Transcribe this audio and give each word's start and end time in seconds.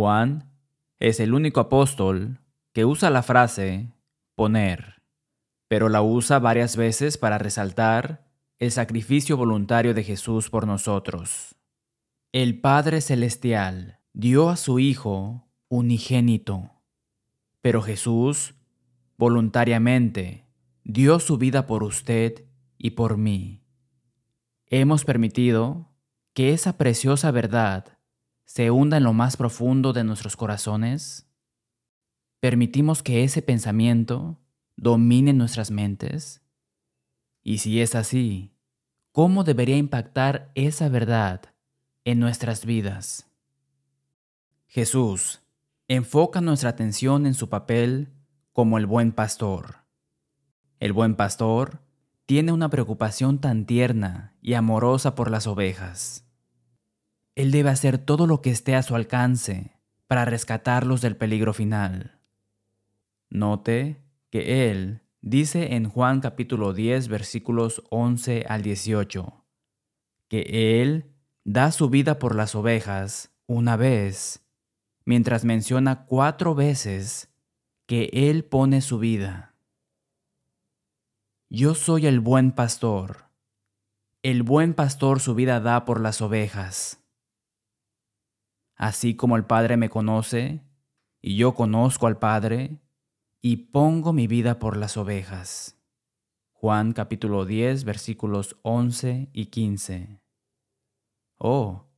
Juan 0.00 0.48
es 0.98 1.20
el 1.20 1.34
único 1.34 1.60
apóstol 1.60 2.40
que 2.72 2.86
usa 2.86 3.10
la 3.10 3.22
frase 3.22 3.92
poner, 4.34 5.02
pero 5.68 5.90
la 5.90 6.00
usa 6.00 6.38
varias 6.38 6.74
veces 6.74 7.18
para 7.18 7.36
resaltar 7.36 8.26
el 8.58 8.70
sacrificio 8.70 9.36
voluntario 9.36 9.92
de 9.92 10.02
Jesús 10.02 10.48
por 10.48 10.66
nosotros. 10.66 11.54
El 12.32 12.62
Padre 12.62 13.02
Celestial 13.02 13.98
dio 14.14 14.48
a 14.48 14.56
su 14.56 14.78
Hijo 14.78 15.46
unigénito, 15.68 16.70
pero 17.60 17.82
Jesús 17.82 18.54
voluntariamente 19.18 20.46
dio 20.82 21.20
su 21.20 21.36
vida 21.36 21.66
por 21.66 21.82
usted 21.82 22.46
y 22.78 22.92
por 22.92 23.18
mí. 23.18 23.66
Hemos 24.64 25.04
permitido 25.04 25.90
que 26.32 26.54
esa 26.54 26.78
preciosa 26.78 27.30
verdad 27.32 27.99
se 28.50 28.72
hunda 28.72 28.96
en 28.96 29.04
lo 29.04 29.12
más 29.12 29.36
profundo 29.36 29.92
de 29.92 30.02
nuestros 30.02 30.36
corazones. 30.36 31.24
Permitimos 32.40 33.00
que 33.00 33.22
ese 33.22 33.42
pensamiento 33.42 34.40
domine 34.74 35.32
nuestras 35.32 35.70
mentes. 35.70 36.42
Y 37.44 37.58
si 37.58 37.80
es 37.80 37.94
así, 37.94 38.50
¿cómo 39.12 39.44
debería 39.44 39.76
impactar 39.76 40.50
esa 40.56 40.88
verdad 40.88 41.54
en 42.04 42.18
nuestras 42.18 42.66
vidas? 42.66 43.30
Jesús 44.66 45.42
enfoca 45.86 46.40
nuestra 46.40 46.70
atención 46.70 47.26
en 47.26 47.34
su 47.34 47.48
papel 47.48 48.08
como 48.52 48.78
el 48.78 48.86
buen 48.86 49.12
pastor. 49.12 49.84
El 50.80 50.92
buen 50.92 51.14
pastor 51.14 51.84
tiene 52.26 52.50
una 52.50 52.68
preocupación 52.68 53.38
tan 53.38 53.64
tierna 53.64 54.34
y 54.42 54.54
amorosa 54.54 55.14
por 55.14 55.30
las 55.30 55.46
ovejas. 55.46 56.26
Él 57.40 57.52
debe 57.52 57.70
hacer 57.70 57.96
todo 57.96 58.26
lo 58.26 58.42
que 58.42 58.50
esté 58.50 58.74
a 58.74 58.82
su 58.82 58.94
alcance 58.94 59.72
para 60.06 60.26
rescatarlos 60.26 61.00
del 61.00 61.16
peligro 61.16 61.54
final. 61.54 62.18
Note 63.30 64.02
que 64.28 64.70
Él 64.70 65.00
dice 65.22 65.74
en 65.74 65.88
Juan 65.88 66.20
capítulo 66.20 66.74
10 66.74 67.08
versículos 67.08 67.82
11 67.88 68.44
al 68.46 68.60
18, 68.60 69.44
que 70.28 70.82
Él 70.82 71.14
da 71.44 71.72
su 71.72 71.88
vida 71.88 72.18
por 72.18 72.34
las 72.34 72.54
ovejas 72.54 73.30
una 73.46 73.76
vez, 73.76 74.44
mientras 75.06 75.46
menciona 75.46 76.04
cuatro 76.04 76.54
veces 76.54 77.32
que 77.86 78.10
Él 78.12 78.44
pone 78.44 78.82
su 78.82 78.98
vida. 78.98 79.54
Yo 81.48 81.74
soy 81.74 82.06
el 82.06 82.20
buen 82.20 82.52
pastor. 82.52 83.30
El 84.22 84.42
buen 84.42 84.74
pastor 84.74 85.20
su 85.20 85.34
vida 85.34 85.60
da 85.60 85.86
por 85.86 86.02
las 86.02 86.20
ovejas. 86.20 86.99
Así 88.80 89.14
como 89.14 89.36
el 89.36 89.44
Padre 89.44 89.76
me 89.76 89.90
conoce, 89.90 90.62
y 91.20 91.36
yo 91.36 91.52
conozco 91.52 92.06
al 92.06 92.18
Padre, 92.18 92.78
y 93.42 93.56
pongo 93.56 94.14
mi 94.14 94.26
vida 94.26 94.58
por 94.58 94.78
las 94.78 94.96
ovejas. 94.96 95.78
Juan 96.52 96.94
capítulo 96.94 97.44
10 97.44 97.84
versículos 97.84 98.56
11 98.62 99.28
y 99.34 99.46
15. 99.46 100.22
Oh, 101.36 101.90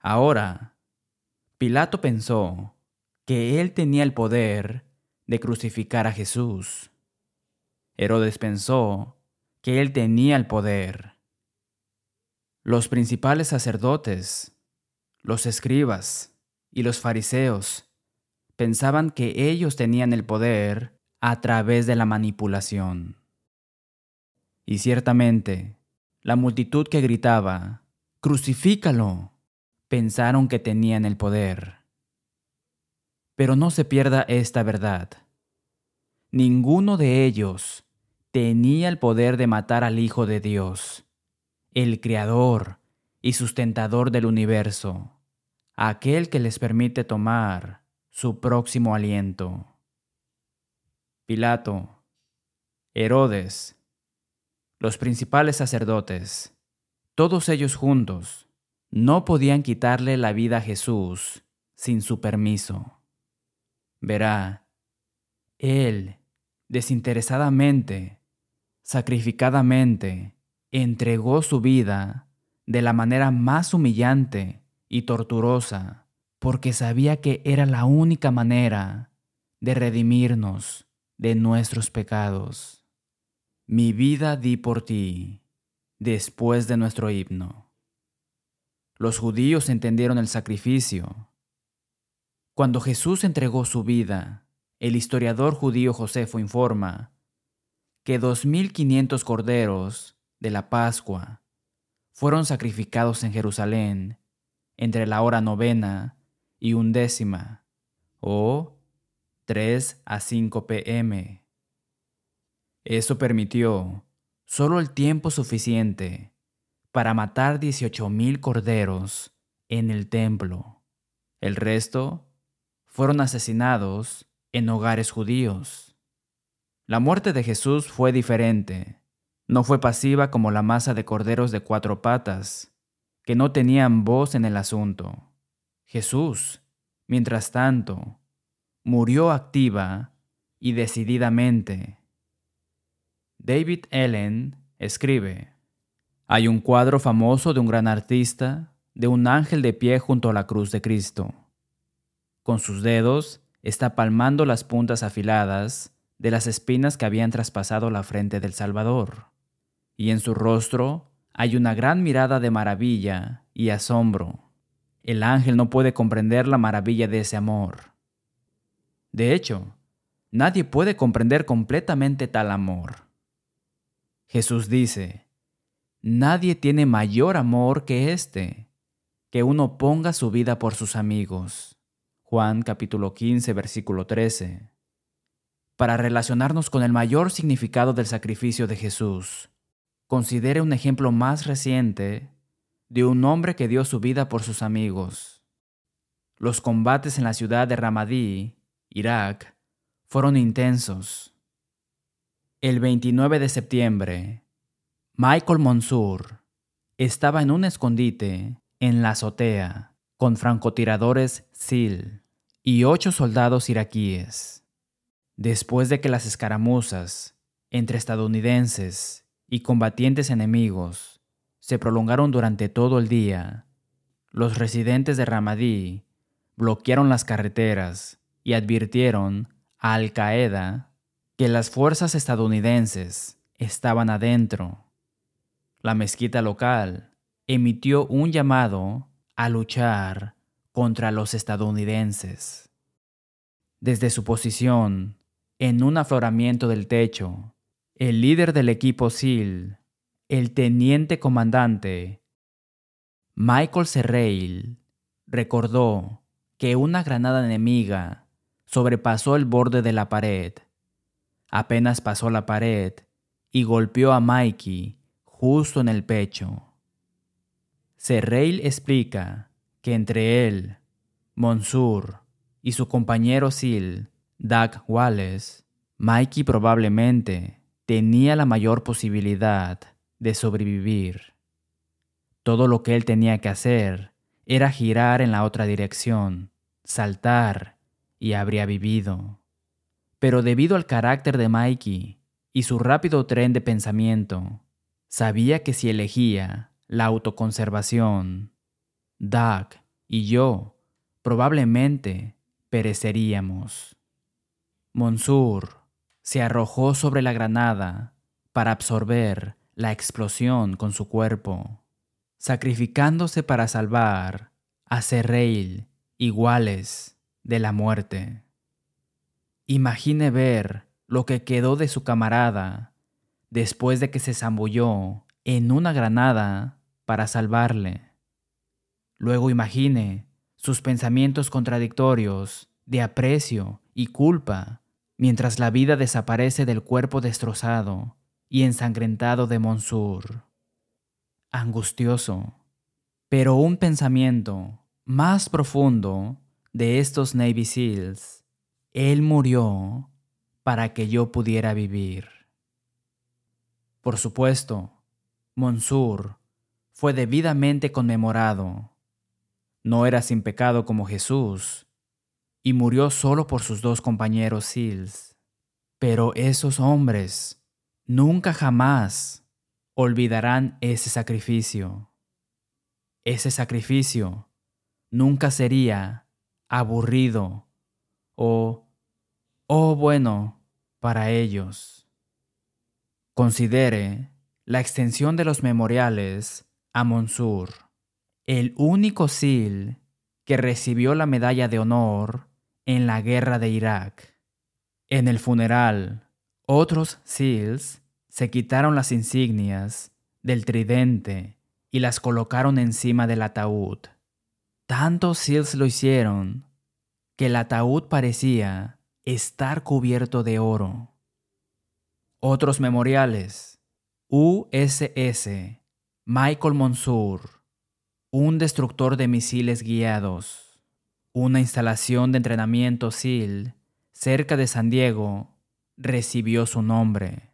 ahora, 0.00 0.74
Pilato 1.58 2.00
pensó 2.00 2.74
que 3.24 3.60
él 3.60 3.72
tenía 3.72 4.02
el 4.02 4.12
poder 4.12 4.84
de 5.28 5.38
crucificar 5.38 6.08
a 6.08 6.12
Jesús. 6.12 6.90
Herodes 7.96 8.38
pensó 8.38 9.22
que 9.60 9.80
él 9.80 9.92
tenía 9.92 10.34
el 10.34 10.48
poder. 10.48 11.18
Los 12.64 12.88
principales 12.88 13.46
sacerdotes, 13.46 14.55
los 15.26 15.44
escribas 15.44 16.32
y 16.70 16.84
los 16.84 17.00
fariseos 17.00 17.90
pensaban 18.54 19.10
que 19.10 19.50
ellos 19.50 19.74
tenían 19.74 20.12
el 20.12 20.24
poder 20.24 21.00
a 21.20 21.40
través 21.40 21.86
de 21.86 21.96
la 21.96 22.06
manipulación. 22.06 23.16
Y 24.64 24.78
ciertamente, 24.78 25.76
la 26.22 26.36
multitud 26.36 26.86
que 26.86 27.00
gritaba, 27.00 27.82
Crucifícalo. 28.20 29.32
Pensaron 29.88 30.46
que 30.46 30.60
tenían 30.60 31.04
el 31.04 31.16
poder. 31.16 31.78
Pero 33.34 33.56
no 33.56 33.72
se 33.72 33.84
pierda 33.84 34.22
esta 34.22 34.62
verdad. 34.62 35.10
Ninguno 36.30 36.96
de 36.96 37.24
ellos 37.24 37.84
tenía 38.30 38.88
el 38.88 38.98
poder 38.98 39.36
de 39.36 39.48
matar 39.48 39.82
al 39.82 39.98
Hijo 39.98 40.26
de 40.26 40.40
Dios, 40.40 41.04
el 41.74 42.00
Creador 42.00 42.78
y 43.20 43.32
sustentador 43.32 44.12
del 44.12 44.26
universo, 44.26 45.15
aquel 45.76 46.30
que 46.30 46.40
les 46.40 46.58
permite 46.58 47.04
tomar 47.04 47.82
su 48.08 48.40
próximo 48.40 48.94
aliento. 48.94 49.76
Pilato, 51.26 52.02
Herodes, 52.94 53.76
los 54.78 54.96
principales 54.96 55.56
sacerdotes, 55.56 56.54
todos 57.14 57.50
ellos 57.50 57.76
juntos 57.76 58.48
no 58.90 59.26
podían 59.26 59.62
quitarle 59.62 60.16
la 60.16 60.32
vida 60.32 60.58
a 60.58 60.62
Jesús 60.62 61.44
sin 61.74 62.00
su 62.00 62.20
permiso. 62.20 63.00
Verá, 64.00 64.66
Él 65.58 66.16
desinteresadamente, 66.68 68.18
sacrificadamente, 68.82 70.36
entregó 70.70 71.42
su 71.42 71.60
vida 71.60 72.28
de 72.64 72.82
la 72.82 72.92
manera 72.92 73.30
más 73.30 73.74
humillante 73.74 74.65
y 74.96 75.02
torturosa, 75.02 76.08
porque 76.38 76.72
sabía 76.72 77.20
que 77.20 77.42
era 77.44 77.66
la 77.66 77.84
única 77.84 78.30
manera 78.30 79.12
de 79.60 79.74
redimirnos 79.74 80.88
de 81.18 81.34
nuestros 81.34 81.90
pecados. 81.90 82.86
Mi 83.66 83.92
vida 83.92 84.38
di 84.38 84.56
por 84.56 84.82
ti 84.82 85.42
después 85.98 86.66
de 86.66 86.78
nuestro 86.78 87.10
himno. 87.10 87.70
Los 88.96 89.18
judíos 89.18 89.68
entendieron 89.68 90.16
el 90.16 90.28
sacrificio. 90.28 91.28
Cuando 92.54 92.80
Jesús 92.80 93.22
entregó 93.22 93.66
su 93.66 93.84
vida, 93.84 94.48
el 94.78 94.96
historiador 94.96 95.52
judío 95.52 95.92
Josefo 95.92 96.38
informa 96.38 97.12
que 98.02 98.18
2.500 98.18 99.24
corderos 99.24 100.16
de 100.40 100.50
la 100.50 100.70
Pascua 100.70 101.42
fueron 102.12 102.46
sacrificados 102.46 103.24
en 103.24 103.34
Jerusalén 103.34 104.18
entre 104.76 105.06
la 105.06 105.22
hora 105.22 105.40
novena 105.40 106.18
y 106.58 106.74
undécima, 106.74 107.64
o 108.20 108.78
3 109.46 110.02
a 110.04 110.20
5 110.20 110.66
pm. 110.66 111.44
Eso 112.84 113.18
permitió 113.18 114.04
solo 114.44 114.80
el 114.80 114.90
tiempo 114.90 115.30
suficiente 115.30 116.32
para 116.92 117.14
matar 117.14 117.60
18.000 117.60 118.40
corderos 118.40 119.36
en 119.68 119.90
el 119.90 120.08
templo. 120.08 120.84
El 121.40 121.56
resto 121.56 122.28
fueron 122.86 123.20
asesinados 123.20 124.26
en 124.52 124.68
hogares 124.68 125.10
judíos. 125.10 125.96
La 126.86 127.00
muerte 127.00 127.32
de 127.32 127.42
Jesús 127.42 127.88
fue 127.88 128.12
diferente. 128.12 129.02
No 129.48 129.64
fue 129.64 129.80
pasiva 129.80 130.30
como 130.30 130.50
la 130.50 130.62
masa 130.62 130.94
de 130.94 131.04
corderos 131.04 131.50
de 131.50 131.60
cuatro 131.60 132.00
patas, 132.00 132.75
que 133.26 133.34
no 133.34 133.50
tenían 133.50 134.04
voz 134.04 134.36
en 134.36 134.44
el 134.44 134.56
asunto. 134.56 135.32
Jesús, 135.84 136.62
mientras 137.08 137.50
tanto, 137.50 138.20
murió 138.84 139.32
activa 139.32 140.12
y 140.60 140.72
decididamente. 140.72 141.98
David 143.38 143.86
Ellen 143.90 144.56
escribe, 144.78 145.52
hay 146.28 146.46
un 146.46 146.60
cuadro 146.60 147.00
famoso 147.00 147.52
de 147.52 147.58
un 147.58 147.66
gran 147.66 147.88
artista, 147.88 148.72
de 148.94 149.08
un 149.08 149.26
ángel 149.26 149.60
de 149.60 149.72
pie 149.72 149.98
junto 149.98 150.30
a 150.30 150.32
la 150.32 150.46
cruz 150.46 150.70
de 150.70 150.80
Cristo. 150.80 151.34
Con 152.44 152.60
sus 152.60 152.84
dedos 152.84 153.42
está 153.62 153.96
palmando 153.96 154.46
las 154.46 154.62
puntas 154.62 155.02
afiladas 155.02 155.96
de 156.18 156.30
las 156.30 156.46
espinas 156.46 156.96
que 156.96 157.06
habían 157.06 157.32
traspasado 157.32 157.90
la 157.90 158.04
frente 158.04 158.38
del 158.38 158.52
Salvador, 158.52 159.26
y 159.96 160.10
en 160.10 160.20
su 160.20 160.32
rostro 160.32 161.10
hay 161.38 161.54
una 161.54 161.74
gran 161.74 162.02
mirada 162.02 162.40
de 162.40 162.50
maravilla 162.50 163.44
y 163.52 163.68
asombro. 163.68 164.50
El 165.02 165.22
ángel 165.22 165.58
no 165.58 165.68
puede 165.68 165.92
comprender 165.92 166.48
la 166.48 166.56
maravilla 166.56 167.08
de 167.08 167.20
ese 167.20 167.36
amor. 167.36 167.92
De 169.12 169.34
hecho, 169.34 169.76
nadie 170.30 170.64
puede 170.64 170.96
comprender 170.96 171.44
completamente 171.44 172.26
tal 172.26 172.50
amor. 172.50 173.06
Jesús 174.26 174.70
dice, 174.70 175.26
Nadie 176.00 176.54
tiene 176.54 176.86
mayor 176.86 177.36
amor 177.36 177.84
que 177.84 178.12
este, 178.14 178.70
que 179.28 179.42
uno 179.42 179.76
ponga 179.76 180.14
su 180.14 180.30
vida 180.30 180.58
por 180.58 180.74
sus 180.74 180.96
amigos. 180.96 181.76
Juan 182.22 182.62
capítulo 182.62 183.12
15, 183.12 183.52
versículo 183.52 184.06
13. 184.06 184.70
Para 185.76 185.98
relacionarnos 185.98 186.70
con 186.70 186.82
el 186.82 186.92
mayor 186.92 187.30
significado 187.30 187.92
del 187.92 188.06
sacrificio 188.06 188.66
de 188.66 188.76
Jesús, 188.76 189.50
considere 190.06 190.60
un 190.60 190.72
ejemplo 190.72 191.12
más 191.12 191.46
reciente 191.46 192.30
de 192.88 193.04
un 193.04 193.24
hombre 193.24 193.56
que 193.56 193.68
dio 193.68 193.84
su 193.84 194.00
vida 194.00 194.28
por 194.28 194.42
sus 194.42 194.62
amigos. 194.62 195.42
los 196.38 196.60
combates 196.60 197.16
en 197.16 197.24
la 197.24 197.32
ciudad 197.32 197.66
de 197.66 197.76
Ramadí, 197.76 198.56
Irak, 198.90 199.56
fueron 200.06 200.36
intensos. 200.36 201.34
El 202.60 202.78
29 202.78 203.38
de 203.38 203.48
septiembre, 203.48 204.44
Michael 205.14 205.58
Monsur 205.58 206.42
estaba 206.98 207.40
en 207.40 207.50
un 207.50 207.64
escondite 207.64 208.60
en 208.80 209.00
la 209.00 209.10
azotea 209.10 209.94
con 210.18 210.36
francotiradores 210.36 211.46
SEAL 211.52 212.22
y 212.62 212.84
ocho 212.84 213.12
soldados 213.12 213.70
iraquíes. 213.70 214.64
Después 215.36 215.88
de 215.88 216.00
que 216.00 216.08
las 216.10 216.26
escaramuzas 216.26 217.34
entre 217.70 217.98
estadounidenses 217.98 219.25
y 219.48 219.60
combatientes 219.60 220.30
enemigos 220.30 221.20
se 221.60 221.78
prolongaron 221.78 222.30
durante 222.30 222.68
todo 222.68 222.98
el 222.98 223.08
día, 223.08 223.66
los 224.30 224.58
residentes 224.58 225.16
de 225.16 225.24
Ramadí 225.24 226.04
bloquearon 226.56 227.08
las 227.08 227.24
carreteras 227.24 228.20
y 228.44 228.52
advirtieron 228.52 229.48
a 229.78 229.94
Al 229.94 230.12
Qaeda 230.12 230.92
que 231.36 231.48
las 231.48 231.70
fuerzas 231.70 232.14
estadounidenses 232.14 233.40
estaban 233.58 234.10
adentro. 234.10 234.84
La 235.80 235.94
mezquita 235.94 236.42
local 236.42 237.10
emitió 237.46 238.06
un 238.06 238.30
llamado 238.30 239.08
a 239.36 239.48
luchar 239.48 240.34
contra 240.72 241.10
los 241.10 241.34
estadounidenses. 241.34 242.70
Desde 243.80 244.10
su 244.10 244.22
posición, 244.22 245.18
en 245.58 245.82
un 245.82 245.96
afloramiento 245.98 246.68
del 246.68 246.86
techo, 246.86 247.55
el 247.98 248.20
líder 248.20 248.52
del 248.52 248.68
equipo 248.68 249.08
SEAL, 249.08 249.78
el 250.28 250.52
teniente 250.52 251.18
comandante 251.18 252.22
Michael 253.34 253.86
Serrail, 253.86 254.78
recordó 255.26 256.22
que 256.58 256.76
una 256.76 257.02
granada 257.02 257.44
enemiga 257.44 258.26
sobrepasó 258.66 259.34
el 259.34 259.46
borde 259.46 259.80
de 259.80 259.94
la 259.94 260.10
pared. 260.10 260.52
Apenas 261.50 262.02
pasó 262.02 262.28
la 262.28 262.44
pared 262.44 262.92
y 263.50 263.62
golpeó 263.62 264.12
a 264.12 264.20
Mikey 264.20 264.98
justo 265.24 265.80
en 265.80 265.88
el 265.88 266.04
pecho. 266.04 266.74
Serrail 267.96 268.60
explica 268.62 269.50
que 269.80 269.94
entre 269.94 270.46
él, 270.46 270.76
Monsur 271.34 272.20
y 272.60 272.72
su 272.72 272.88
compañero 272.88 273.50
Sil, 273.56 274.12
Doug 274.36 274.82
Wallace, 274.86 275.64
Mikey 275.96 276.44
probablemente 276.44 277.55
tenía 277.86 278.34
la 278.36 278.46
mayor 278.46 278.82
posibilidad 278.82 279.80
de 280.18 280.34
sobrevivir. 280.34 281.34
Todo 282.42 282.68
lo 282.68 282.82
que 282.82 282.96
él 282.96 283.04
tenía 283.04 283.38
que 283.38 283.48
hacer 283.48 284.12
era 284.44 284.70
girar 284.70 285.22
en 285.22 285.32
la 285.32 285.44
otra 285.44 285.66
dirección, 285.66 286.50
saltar, 286.84 287.76
y 288.18 288.32
habría 288.32 288.66
vivido. 288.66 289.40
Pero 290.18 290.42
debido 290.42 290.76
al 290.76 290.86
carácter 290.86 291.36
de 291.38 291.48
Mikey 291.48 292.18
y 292.52 292.62
su 292.62 292.78
rápido 292.78 293.26
tren 293.26 293.52
de 293.52 293.60
pensamiento, 293.60 294.62
sabía 295.08 295.62
que 295.62 295.72
si 295.72 295.90
elegía 295.90 296.72
la 296.86 297.04
autoconservación, 297.04 298.52
Doug 299.18 299.68
y 300.08 300.26
yo 300.26 300.78
probablemente 301.22 302.36
pereceríamos. 302.70 303.96
Monsur 304.92 305.85
se 306.26 306.42
arrojó 306.42 306.96
sobre 306.96 307.22
la 307.22 307.32
granada 307.32 308.12
para 308.52 308.72
absorber 308.72 309.56
la 309.76 309.92
explosión 309.92 310.76
con 310.76 310.92
su 310.92 311.08
cuerpo, 311.08 311.84
sacrificándose 312.36 313.44
para 313.44 313.68
salvar 313.68 314.50
a 314.86 315.02
Serrail 315.02 315.86
iguales 316.18 317.16
de 317.44 317.60
la 317.60 317.70
muerte. 317.70 318.42
Imagine 319.68 320.30
ver 320.30 320.88
lo 321.06 321.26
que 321.26 321.44
quedó 321.44 321.76
de 321.76 321.86
su 321.86 322.02
camarada 322.02 322.92
después 323.50 324.00
de 324.00 324.10
que 324.10 324.18
se 324.18 324.34
zambulló 324.34 325.26
en 325.44 325.70
una 325.70 325.92
granada 325.92 326.80
para 327.04 327.28
salvarle. 327.28 328.10
Luego 329.16 329.48
imagine 329.48 330.26
sus 330.56 330.82
pensamientos 330.82 331.50
contradictorios 331.50 332.68
de 332.84 333.02
aprecio 333.02 333.80
y 333.94 334.08
culpa 334.08 334.82
mientras 335.16 335.58
la 335.58 335.70
vida 335.70 335.96
desaparece 335.96 336.66
del 336.66 336.82
cuerpo 336.82 337.20
destrozado 337.20 338.16
y 338.48 338.62
ensangrentado 338.62 339.46
de 339.46 339.58
Monsur. 339.58 340.42
Angustioso, 341.50 342.54
pero 343.28 343.54
un 343.54 343.76
pensamiento 343.76 344.84
más 345.04 345.48
profundo 345.48 346.38
de 346.72 346.98
estos 346.98 347.34
Navy 347.34 347.64
SEALs. 347.64 348.44
Él 348.92 349.22
murió 349.22 350.10
para 350.62 350.92
que 350.92 351.08
yo 351.08 351.32
pudiera 351.32 351.74
vivir. 351.74 352.28
Por 354.00 354.18
supuesto, 354.18 354.92
Monsur 355.54 356.36
fue 356.92 357.12
debidamente 357.12 357.92
conmemorado. 357.92 358.90
No 359.82 360.06
era 360.06 360.22
sin 360.22 360.42
pecado 360.42 360.84
como 360.84 361.06
Jesús, 361.06 361.85
y 362.66 362.72
murió 362.72 363.10
solo 363.10 363.46
por 363.46 363.62
sus 363.62 363.80
dos 363.80 364.00
compañeros 364.00 364.64
SEALs. 364.64 365.36
Pero 366.00 366.34
esos 366.34 366.80
hombres 366.80 367.64
nunca 368.06 368.52
jamás 368.52 369.46
olvidarán 369.94 370.76
ese 370.80 371.08
sacrificio. 371.08 372.10
Ese 373.24 373.52
sacrificio 373.52 374.48
nunca 375.12 375.52
sería 375.52 376.26
aburrido 376.68 377.68
o, 378.34 378.88
oh 379.68 379.94
bueno, 379.94 380.60
para 380.98 381.30
ellos. 381.30 382.10
Considere 383.36 384.32
la 384.64 384.80
extensión 384.80 385.36
de 385.36 385.44
los 385.44 385.62
memoriales 385.62 386.68
a 386.92 387.04
Monsur, 387.04 387.70
el 388.44 388.74
único 388.76 389.28
SEAL 389.28 390.00
que 390.44 390.56
recibió 390.56 391.14
la 391.14 391.26
medalla 391.26 391.68
de 391.68 391.78
honor 391.78 392.55
en 392.86 393.06
la 393.06 393.20
guerra 393.20 393.58
de 393.58 393.68
Irak. 393.68 394.38
En 395.08 395.28
el 395.28 395.38
funeral, 395.38 396.30
otros 396.66 397.18
SEALs 397.24 398.00
se 398.28 398.50
quitaron 398.50 398.94
las 398.94 399.12
insignias 399.12 400.12
del 400.42 400.64
tridente 400.64 401.58
y 401.90 402.00
las 402.00 402.20
colocaron 402.20 402.78
encima 402.78 403.26
del 403.26 403.42
ataúd. 403.42 403.98
Tantos 404.86 405.38
SEALs 405.38 405.74
lo 405.74 405.84
hicieron 405.84 406.64
que 407.36 407.46
el 407.46 407.56
ataúd 407.56 408.04
parecía 408.04 408.98
estar 409.24 409.82
cubierto 409.82 410.42
de 410.42 410.58
oro. 410.58 411.12
Otros 412.40 412.80
memoriales. 412.80 413.80
USS 414.28 415.48
Michael 416.24 416.74
Monsur, 416.74 417.62
un 418.32 418.58
destructor 418.58 419.16
de 419.16 419.28
misiles 419.28 419.84
guiados, 419.84 420.65
una 421.38 421.60
instalación 421.60 422.32
de 422.32 422.38
entrenamiento 422.38 423.10
SEAL 423.10 423.74
cerca 424.10 424.56
de 424.56 424.66
San 424.66 424.88
Diego, 424.88 425.54
recibió 425.98 426.64
su 426.64 426.80
nombre. 426.80 427.52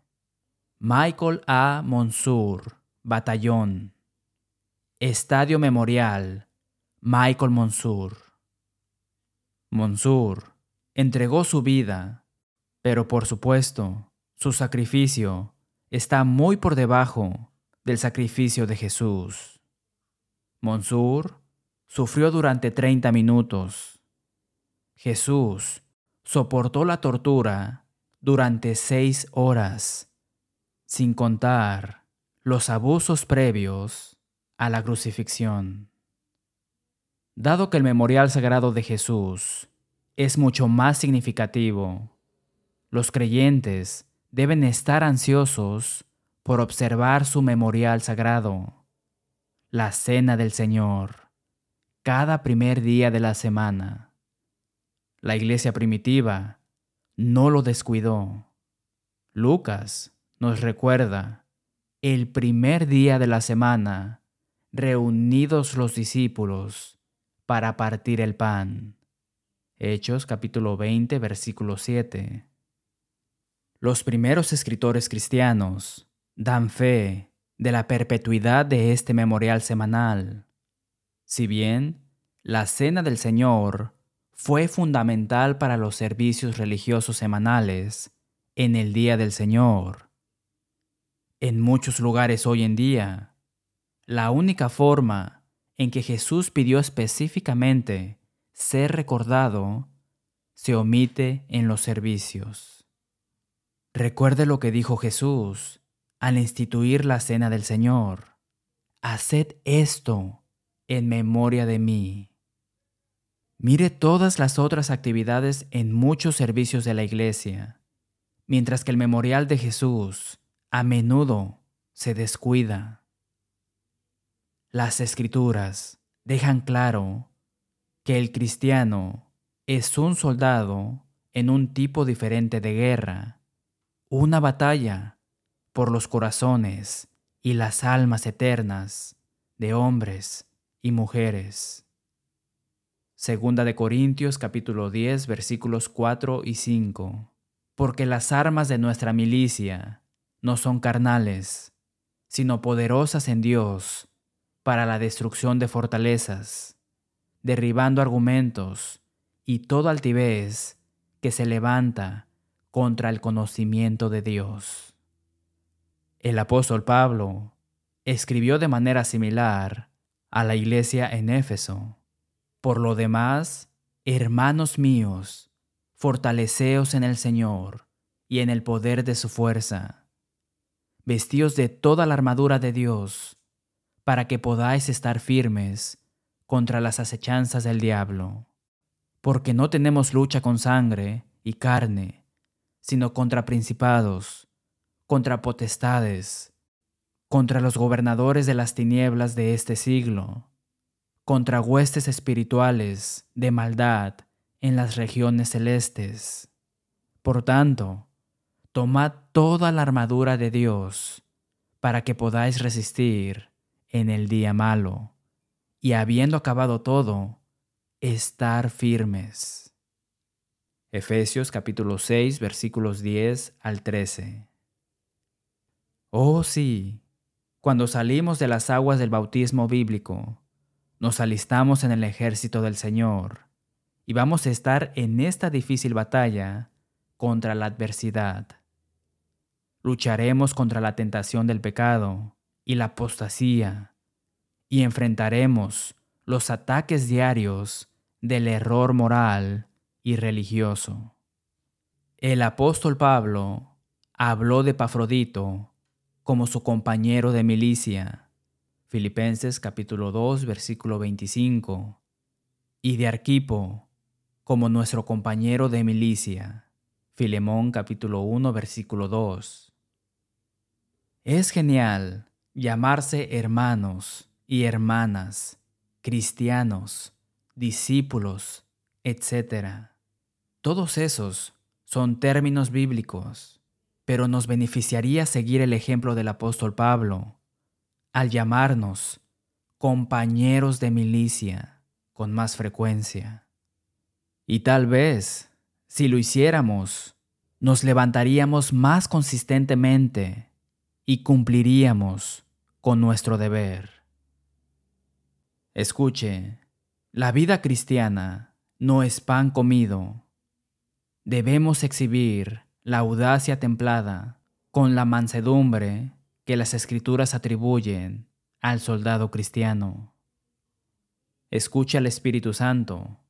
Michael 0.78 1.40
A. 1.48 1.82
Monsur, 1.84 2.76
Batallón. 3.02 3.92
Estadio 5.00 5.58
Memorial, 5.58 6.48
Michael 7.00 7.50
Monsur. 7.50 8.16
Monsur 9.72 10.54
entregó 10.94 11.42
su 11.42 11.62
vida, 11.62 12.24
pero 12.82 13.08
por 13.08 13.26
supuesto, 13.26 14.12
su 14.36 14.52
sacrificio 14.52 15.56
está 15.90 16.22
muy 16.22 16.56
por 16.56 16.76
debajo 16.76 17.50
del 17.84 17.98
sacrificio 17.98 18.68
de 18.68 18.76
Jesús. 18.76 19.60
Monsur 20.60 21.41
sufrió 21.94 22.30
durante 22.30 22.70
30 22.70 23.12
minutos. 23.12 24.00
Jesús 24.94 25.82
soportó 26.25 26.87
la 26.87 27.02
tortura 27.02 27.84
durante 28.22 28.76
seis 28.76 29.26
horas, 29.30 30.11
sin 30.87 31.12
contar 31.12 32.06
los 32.44 32.70
abusos 32.70 33.26
previos 33.26 34.18
a 34.56 34.70
la 34.70 34.82
crucifixión. 34.82 35.90
Dado 37.34 37.68
que 37.68 37.76
el 37.76 37.82
memorial 37.82 38.30
sagrado 38.30 38.72
de 38.72 38.82
Jesús 38.82 39.68
es 40.16 40.38
mucho 40.38 40.68
más 40.68 40.96
significativo, 40.96 42.08
los 42.88 43.12
creyentes 43.12 44.06
deben 44.30 44.64
estar 44.64 45.04
ansiosos 45.04 46.06
por 46.42 46.62
observar 46.62 47.26
su 47.26 47.42
memorial 47.42 48.00
sagrado, 48.00 48.87
la 49.70 49.92
Cena 49.92 50.38
del 50.38 50.52
Señor, 50.52 51.21
cada 52.02 52.42
primer 52.42 52.80
día 52.80 53.12
de 53.12 53.21
la 53.21 53.35
semana. 53.35 54.12
La 55.21 55.37
iglesia 55.37 55.73
primitiva 55.73 56.59
no 57.16 57.49
lo 57.49 57.62
descuidó. 57.62 58.52
Lucas 59.32 60.12
nos 60.40 60.61
recuerda 60.61 61.47
el 62.00 62.26
primer 62.26 62.88
día 62.88 63.21
de 63.21 63.28
la 63.28 63.40
semana, 63.40 64.25
reunidos 64.73 65.76
los 65.76 65.94
discípulos 65.94 66.99
para 67.47 67.76
partir 67.76 68.21
el 68.21 68.35
pan. 68.35 68.97
Hechos 69.76 70.26
capítulo 70.26 70.76
20 70.76 71.21
versículo 71.21 71.76
7. 71.76 72.49
Los 73.78 74.02
primeros 74.02 74.52
escritores 74.52 75.09
cristianos 75.09 76.09
dan 76.35 76.68
fe 76.68 77.32
de 77.59 77.71
la 77.71 77.87
perpetuidad 77.87 78.66
de 78.66 78.90
este 78.90 79.14
memorial 79.14 79.62
semanal. 79.62 80.49
Si 81.34 81.46
bien 81.46 82.10
la 82.42 82.66
Cena 82.66 83.02
del 83.02 83.16
Señor 83.16 83.94
fue 84.34 84.68
fundamental 84.68 85.56
para 85.56 85.78
los 85.78 85.96
servicios 85.96 86.58
religiosos 86.58 87.16
semanales 87.16 88.12
en 88.54 88.76
el 88.76 88.92
Día 88.92 89.16
del 89.16 89.32
Señor. 89.32 90.10
En 91.40 91.58
muchos 91.58 92.00
lugares 92.00 92.46
hoy 92.46 92.64
en 92.64 92.76
día, 92.76 93.34
la 94.04 94.30
única 94.30 94.68
forma 94.68 95.46
en 95.78 95.90
que 95.90 96.02
Jesús 96.02 96.50
pidió 96.50 96.78
específicamente 96.78 98.20
ser 98.52 98.92
recordado 98.92 99.88
se 100.52 100.76
omite 100.76 101.46
en 101.48 101.66
los 101.66 101.80
servicios. 101.80 102.86
Recuerde 103.94 104.44
lo 104.44 104.60
que 104.60 104.70
dijo 104.70 104.98
Jesús 104.98 105.80
al 106.20 106.36
instituir 106.36 107.06
la 107.06 107.20
cena 107.20 107.48
del 107.48 107.62
Señor. 107.62 108.36
Haced 109.00 109.56
esto 109.64 110.41
en 110.88 111.08
memoria 111.08 111.66
de 111.66 111.78
mí. 111.78 112.30
Mire 113.58 113.90
todas 113.90 114.38
las 114.38 114.58
otras 114.58 114.90
actividades 114.90 115.66
en 115.70 115.92
muchos 115.92 116.36
servicios 116.36 116.84
de 116.84 116.94
la 116.94 117.04
iglesia, 117.04 117.80
mientras 118.46 118.84
que 118.84 118.90
el 118.90 118.96
memorial 118.96 119.46
de 119.46 119.58
Jesús 119.58 120.40
a 120.70 120.82
menudo 120.82 121.60
se 121.92 122.14
descuida. 122.14 123.04
Las 124.70 125.00
escrituras 125.00 126.00
dejan 126.24 126.60
claro 126.60 127.30
que 128.04 128.18
el 128.18 128.32
cristiano 128.32 129.32
es 129.66 129.96
un 129.96 130.16
soldado 130.16 131.06
en 131.32 131.50
un 131.50 131.72
tipo 131.72 132.04
diferente 132.04 132.60
de 132.60 132.74
guerra, 132.74 133.40
una 134.08 134.40
batalla 134.40 135.18
por 135.72 135.90
los 135.90 136.08
corazones 136.08 137.08
y 137.42 137.54
las 137.54 137.84
almas 137.84 138.26
eternas 138.26 139.16
de 139.56 139.74
hombres 139.74 140.46
y 140.82 140.92
mujeres. 140.92 141.86
Segunda 143.14 143.64
de 143.64 143.74
Corintios 143.74 144.36
capítulo 144.36 144.90
10 144.90 145.26
versículos 145.28 145.88
4 145.88 146.42
y 146.44 146.56
5. 146.56 147.32
Porque 147.74 148.04
las 148.04 148.32
armas 148.32 148.68
de 148.68 148.78
nuestra 148.78 149.12
milicia 149.12 150.02
no 150.42 150.56
son 150.56 150.80
carnales, 150.80 151.72
sino 152.26 152.60
poderosas 152.60 153.28
en 153.28 153.40
Dios 153.40 154.08
para 154.62 154.84
la 154.84 154.98
destrucción 154.98 155.58
de 155.58 155.68
fortalezas 155.68 156.76
derribando 157.42 158.00
argumentos 158.00 159.00
y 159.44 159.60
toda 159.60 159.90
altivez 159.90 160.78
que 161.20 161.30
se 161.30 161.46
levanta 161.46 162.28
contra 162.70 163.10
el 163.10 163.20
conocimiento 163.20 164.08
de 164.08 164.22
Dios. 164.22 164.94
El 166.20 166.38
apóstol 166.38 166.84
Pablo 166.84 167.52
escribió 168.04 168.58
de 168.58 168.68
manera 168.68 169.04
similar 169.04 169.91
a 170.32 170.44
la 170.44 170.56
iglesia 170.56 171.08
en 171.08 171.28
Éfeso. 171.28 171.98
Por 172.60 172.80
lo 172.80 172.94
demás, 172.94 173.68
hermanos 174.04 174.78
míos, 174.78 175.50
fortaleceos 175.94 176.94
en 176.94 177.04
el 177.04 177.16
Señor 177.16 177.86
y 178.28 178.40
en 178.40 178.48
el 178.48 178.62
poder 178.62 179.04
de 179.04 179.14
su 179.14 179.28
fuerza. 179.28 180.06
Vestíos 181.04 181.54
de 181.54 181.68
toda 181.68 182.06
la 182.06 182.14
armadura 182.14 182.58
de 182.58 182.72
Dios, 182.72 183.36
para 184.04 184.26
que 184.26 184.38
podáis 184.38 184.88
estar 184.88 185.20
firmes 185.20 185.98
contra 186.46 186.80
las 186.80 186.98
acechanzas 186.98 187.62
del 187.64 187.78
diablo, 187.78 188.46
porque 189.20 189.52
no 189.52 189.68
tenemos 189.68 190.14
lucha 190.14 190.40
con 190.40 190.58
sangre 190.58 191.24
y 191.44 191.54
carne, 191.54 192.24
sino 192.80 193.12
contra 193.12 193.44
principados, 193.44 194.48
contra 195.06 195.42
potestades, 195.42 196.51
contra 197.32 197.62
los 197.62 197.78
gobernadores 197.78 198.44
de 198.44 198.52
las 198.52 198.74
tinieblas 198.74 199.34
de 199.34 199.54
este 199.54 199.74
siglo, 199.74 200.50
contra 201.24 201.62
huestes 201.62 202.06
espirituales 202.06 203.26
de 203.34 203.50
maldad 203.50 204.16
en 204.60 204.76
las 204.76 204.96
regiones 204.96 205.48
celestes. 205.48 206.52
Por 207.22 207.42
tanto, 207.42 208.06
tomad 208.72 209.14
toda 209.32 209.72
la 209.72 209.80
armadura 209.80 210.36
de 210.36 210.50
Dios, 210.50 211.24
para 211.80 212.04
que 212.04 212.14
podáis 212.14 212.60
resistir 212.60 213.48
en 213.88 214.10
el 214.10 214.28
día 214.28 214.52
malo 214.52 215.14
y 215.80 215.94
habiendo 215.94 216.36
acabado 216.36 216.82
todo, 216.82 217.40
estar 218.02 218.68
firmes. 218.68 219.74
Efesios 220.90 221.50
capítulo 221.50 221.96
6 221.96 222.40
versículos 222.40 223.00
10 223.00 223.56
al 223.58 223.82
13. 223.82 224.46
Oh 226.10 226.44
sí, 226.44 227.01
cuando 227.62 227.87
salimos 227.87 228.40
de 228.40 228.49
las 228.49 228.71
aguas 228.71 228.99
del 228.99 229.09
bautismo 229.09 229.69
bíblico, 229.69 230.42
nos 230.99 231.21
alistamos 231.21 231.85
en 231.85 231.92
el 231.92 232.02
ejército 232.02 232.61
del 232.61 232.75
Señor 232.75 233.42
y 234.04 234.14
vamos 234.14 234.47
a 234.47 234.50
estar 234.50 234.92
en 234.97 235.21
esta 235.21 235.49
difícil 235.49 235.95
batalla 235.95 236.73
contra 237.16 237.54
la 237.54 237.66
adversidad. 237.66 238.49
Lucharemos 239.81 240.54
contra 240.54 240.81
la 240.81 240.97
tentación 240.97 241.47
del 241.47 241.61
pecado 241.61 242.37
y 242.64 242.75
la 242.75 242.87
apostasía 242.87 243.95
y 244.69 244.83
enfrentaremos 244.83 245.95
los 246.25 246.50
ataques 246.50 247.07
diarios 247.07 247.92
del 248.21 248.49
error 248.49 248.92
moral 248.92 249.69
y 250.02 250.16
religioso. 250.16 251.14
El 252.19 252.42
apóstol 252.42 252.97
Pablo 252.97 253.76
habló 254.14 254.64
de 254.64 254.75
Pafrodito 254.75 255.71
como 256.32 256.46
su 256.46 256.62
compañero 256.62 257.30
de 257.30 257.44
milicia, 257.44 258.30
Filipenses 258.88 259.60
capítulo 259.60 260.12
2 260.12 260.46
versículo 260.46 260.98
25, 260.98 262.00
y 262.80 262.96
de 262.96 263.06
Arquipo 263.06 263.90
como 264.42 264.70
nuestro 264.70 265.04
compañero 265.04 265.68
de 265.68 265.84
milicia, 265.84 266.70
Filemón 267.12 267.70
capítulo 267.70 268.22
1 268.22 268.50
versículo 268.54 269.08
2. 269.08 269.74
Es 271.24 271.50
genial 271.50 272.30
llamarse 272.54 273.36
hermanos 273.36 274.30
y 274.46 274.62
hermanas, 274.62 275.58
cristianos, 276.00 277.12
discípulos, 277.54 278.64
etc. 279.04 279.90
Todos 280.62 280.96
esos 280.96 281.52
son 281.84 282.20
términos 282.20 282.70
bíblicos, 282.70 283.62
pero 284.04 284.28
nos 284.28 284.47
beneficiaría 284.47 285.26
seguir 285.26 285.61
el 285.61 285.73
ejemplo 285.73 286.14
del 286.14 286.28
apóstol 286.28 286.75
Pablo 286.75 287.40
al 288.12 288.30
llamarnos 288.30 289.21
compañeros 289.78 290.80
de 290.80 290.90
milicia 290.90 291.82
con 292.12 292.32
más 292.32 292.56
frecuencia. 292.56 293.47
Y 294.47 294.61
tal 294.61 294.87
vez, 294.87 295.50
si 295.88 296.09
lo 296.09 296.18
hiciéramos, 296.18 297.16
nos 297.59 297.85
levantaríamos 297.85 298.73
más 298.73 299.09
consistentemente 299.09 300.50
y 301.06 301.23
cumpliríamos 301.23 302.44
con 302.80 303.00
nuestro 303.00 303.38
deber. 303.38 304.02
Escuche, 305.75 306.59
la 307.12 307.32
vida 307.32 307.62
cristiana 307.62 308.54
no 308.78 309.02
es 309.02 309.21
pan 309.21 309.50
comido. 309.50 310.26
Debemos 311.25 311.85
exhibir 311.85 312.62
la 312.84 312.98
audacia 312.98 313.60
templada 313.60 314.40
con 314.70 314.94
la 314.94 315.04
mansedumbre 315.04 316.12
que 316.44 316.56
las 316.56 316.74
escrituras 316.74 317.34
atribuyen 317.34 318.28
al 318.60 318.80
soldado 318.80 319.30
cristiano. 319.30 320.14
Escucha 321.50 321.98
al 321.98 322.06
Espíritu 322.06 322.52
Santo. 322.52 323.20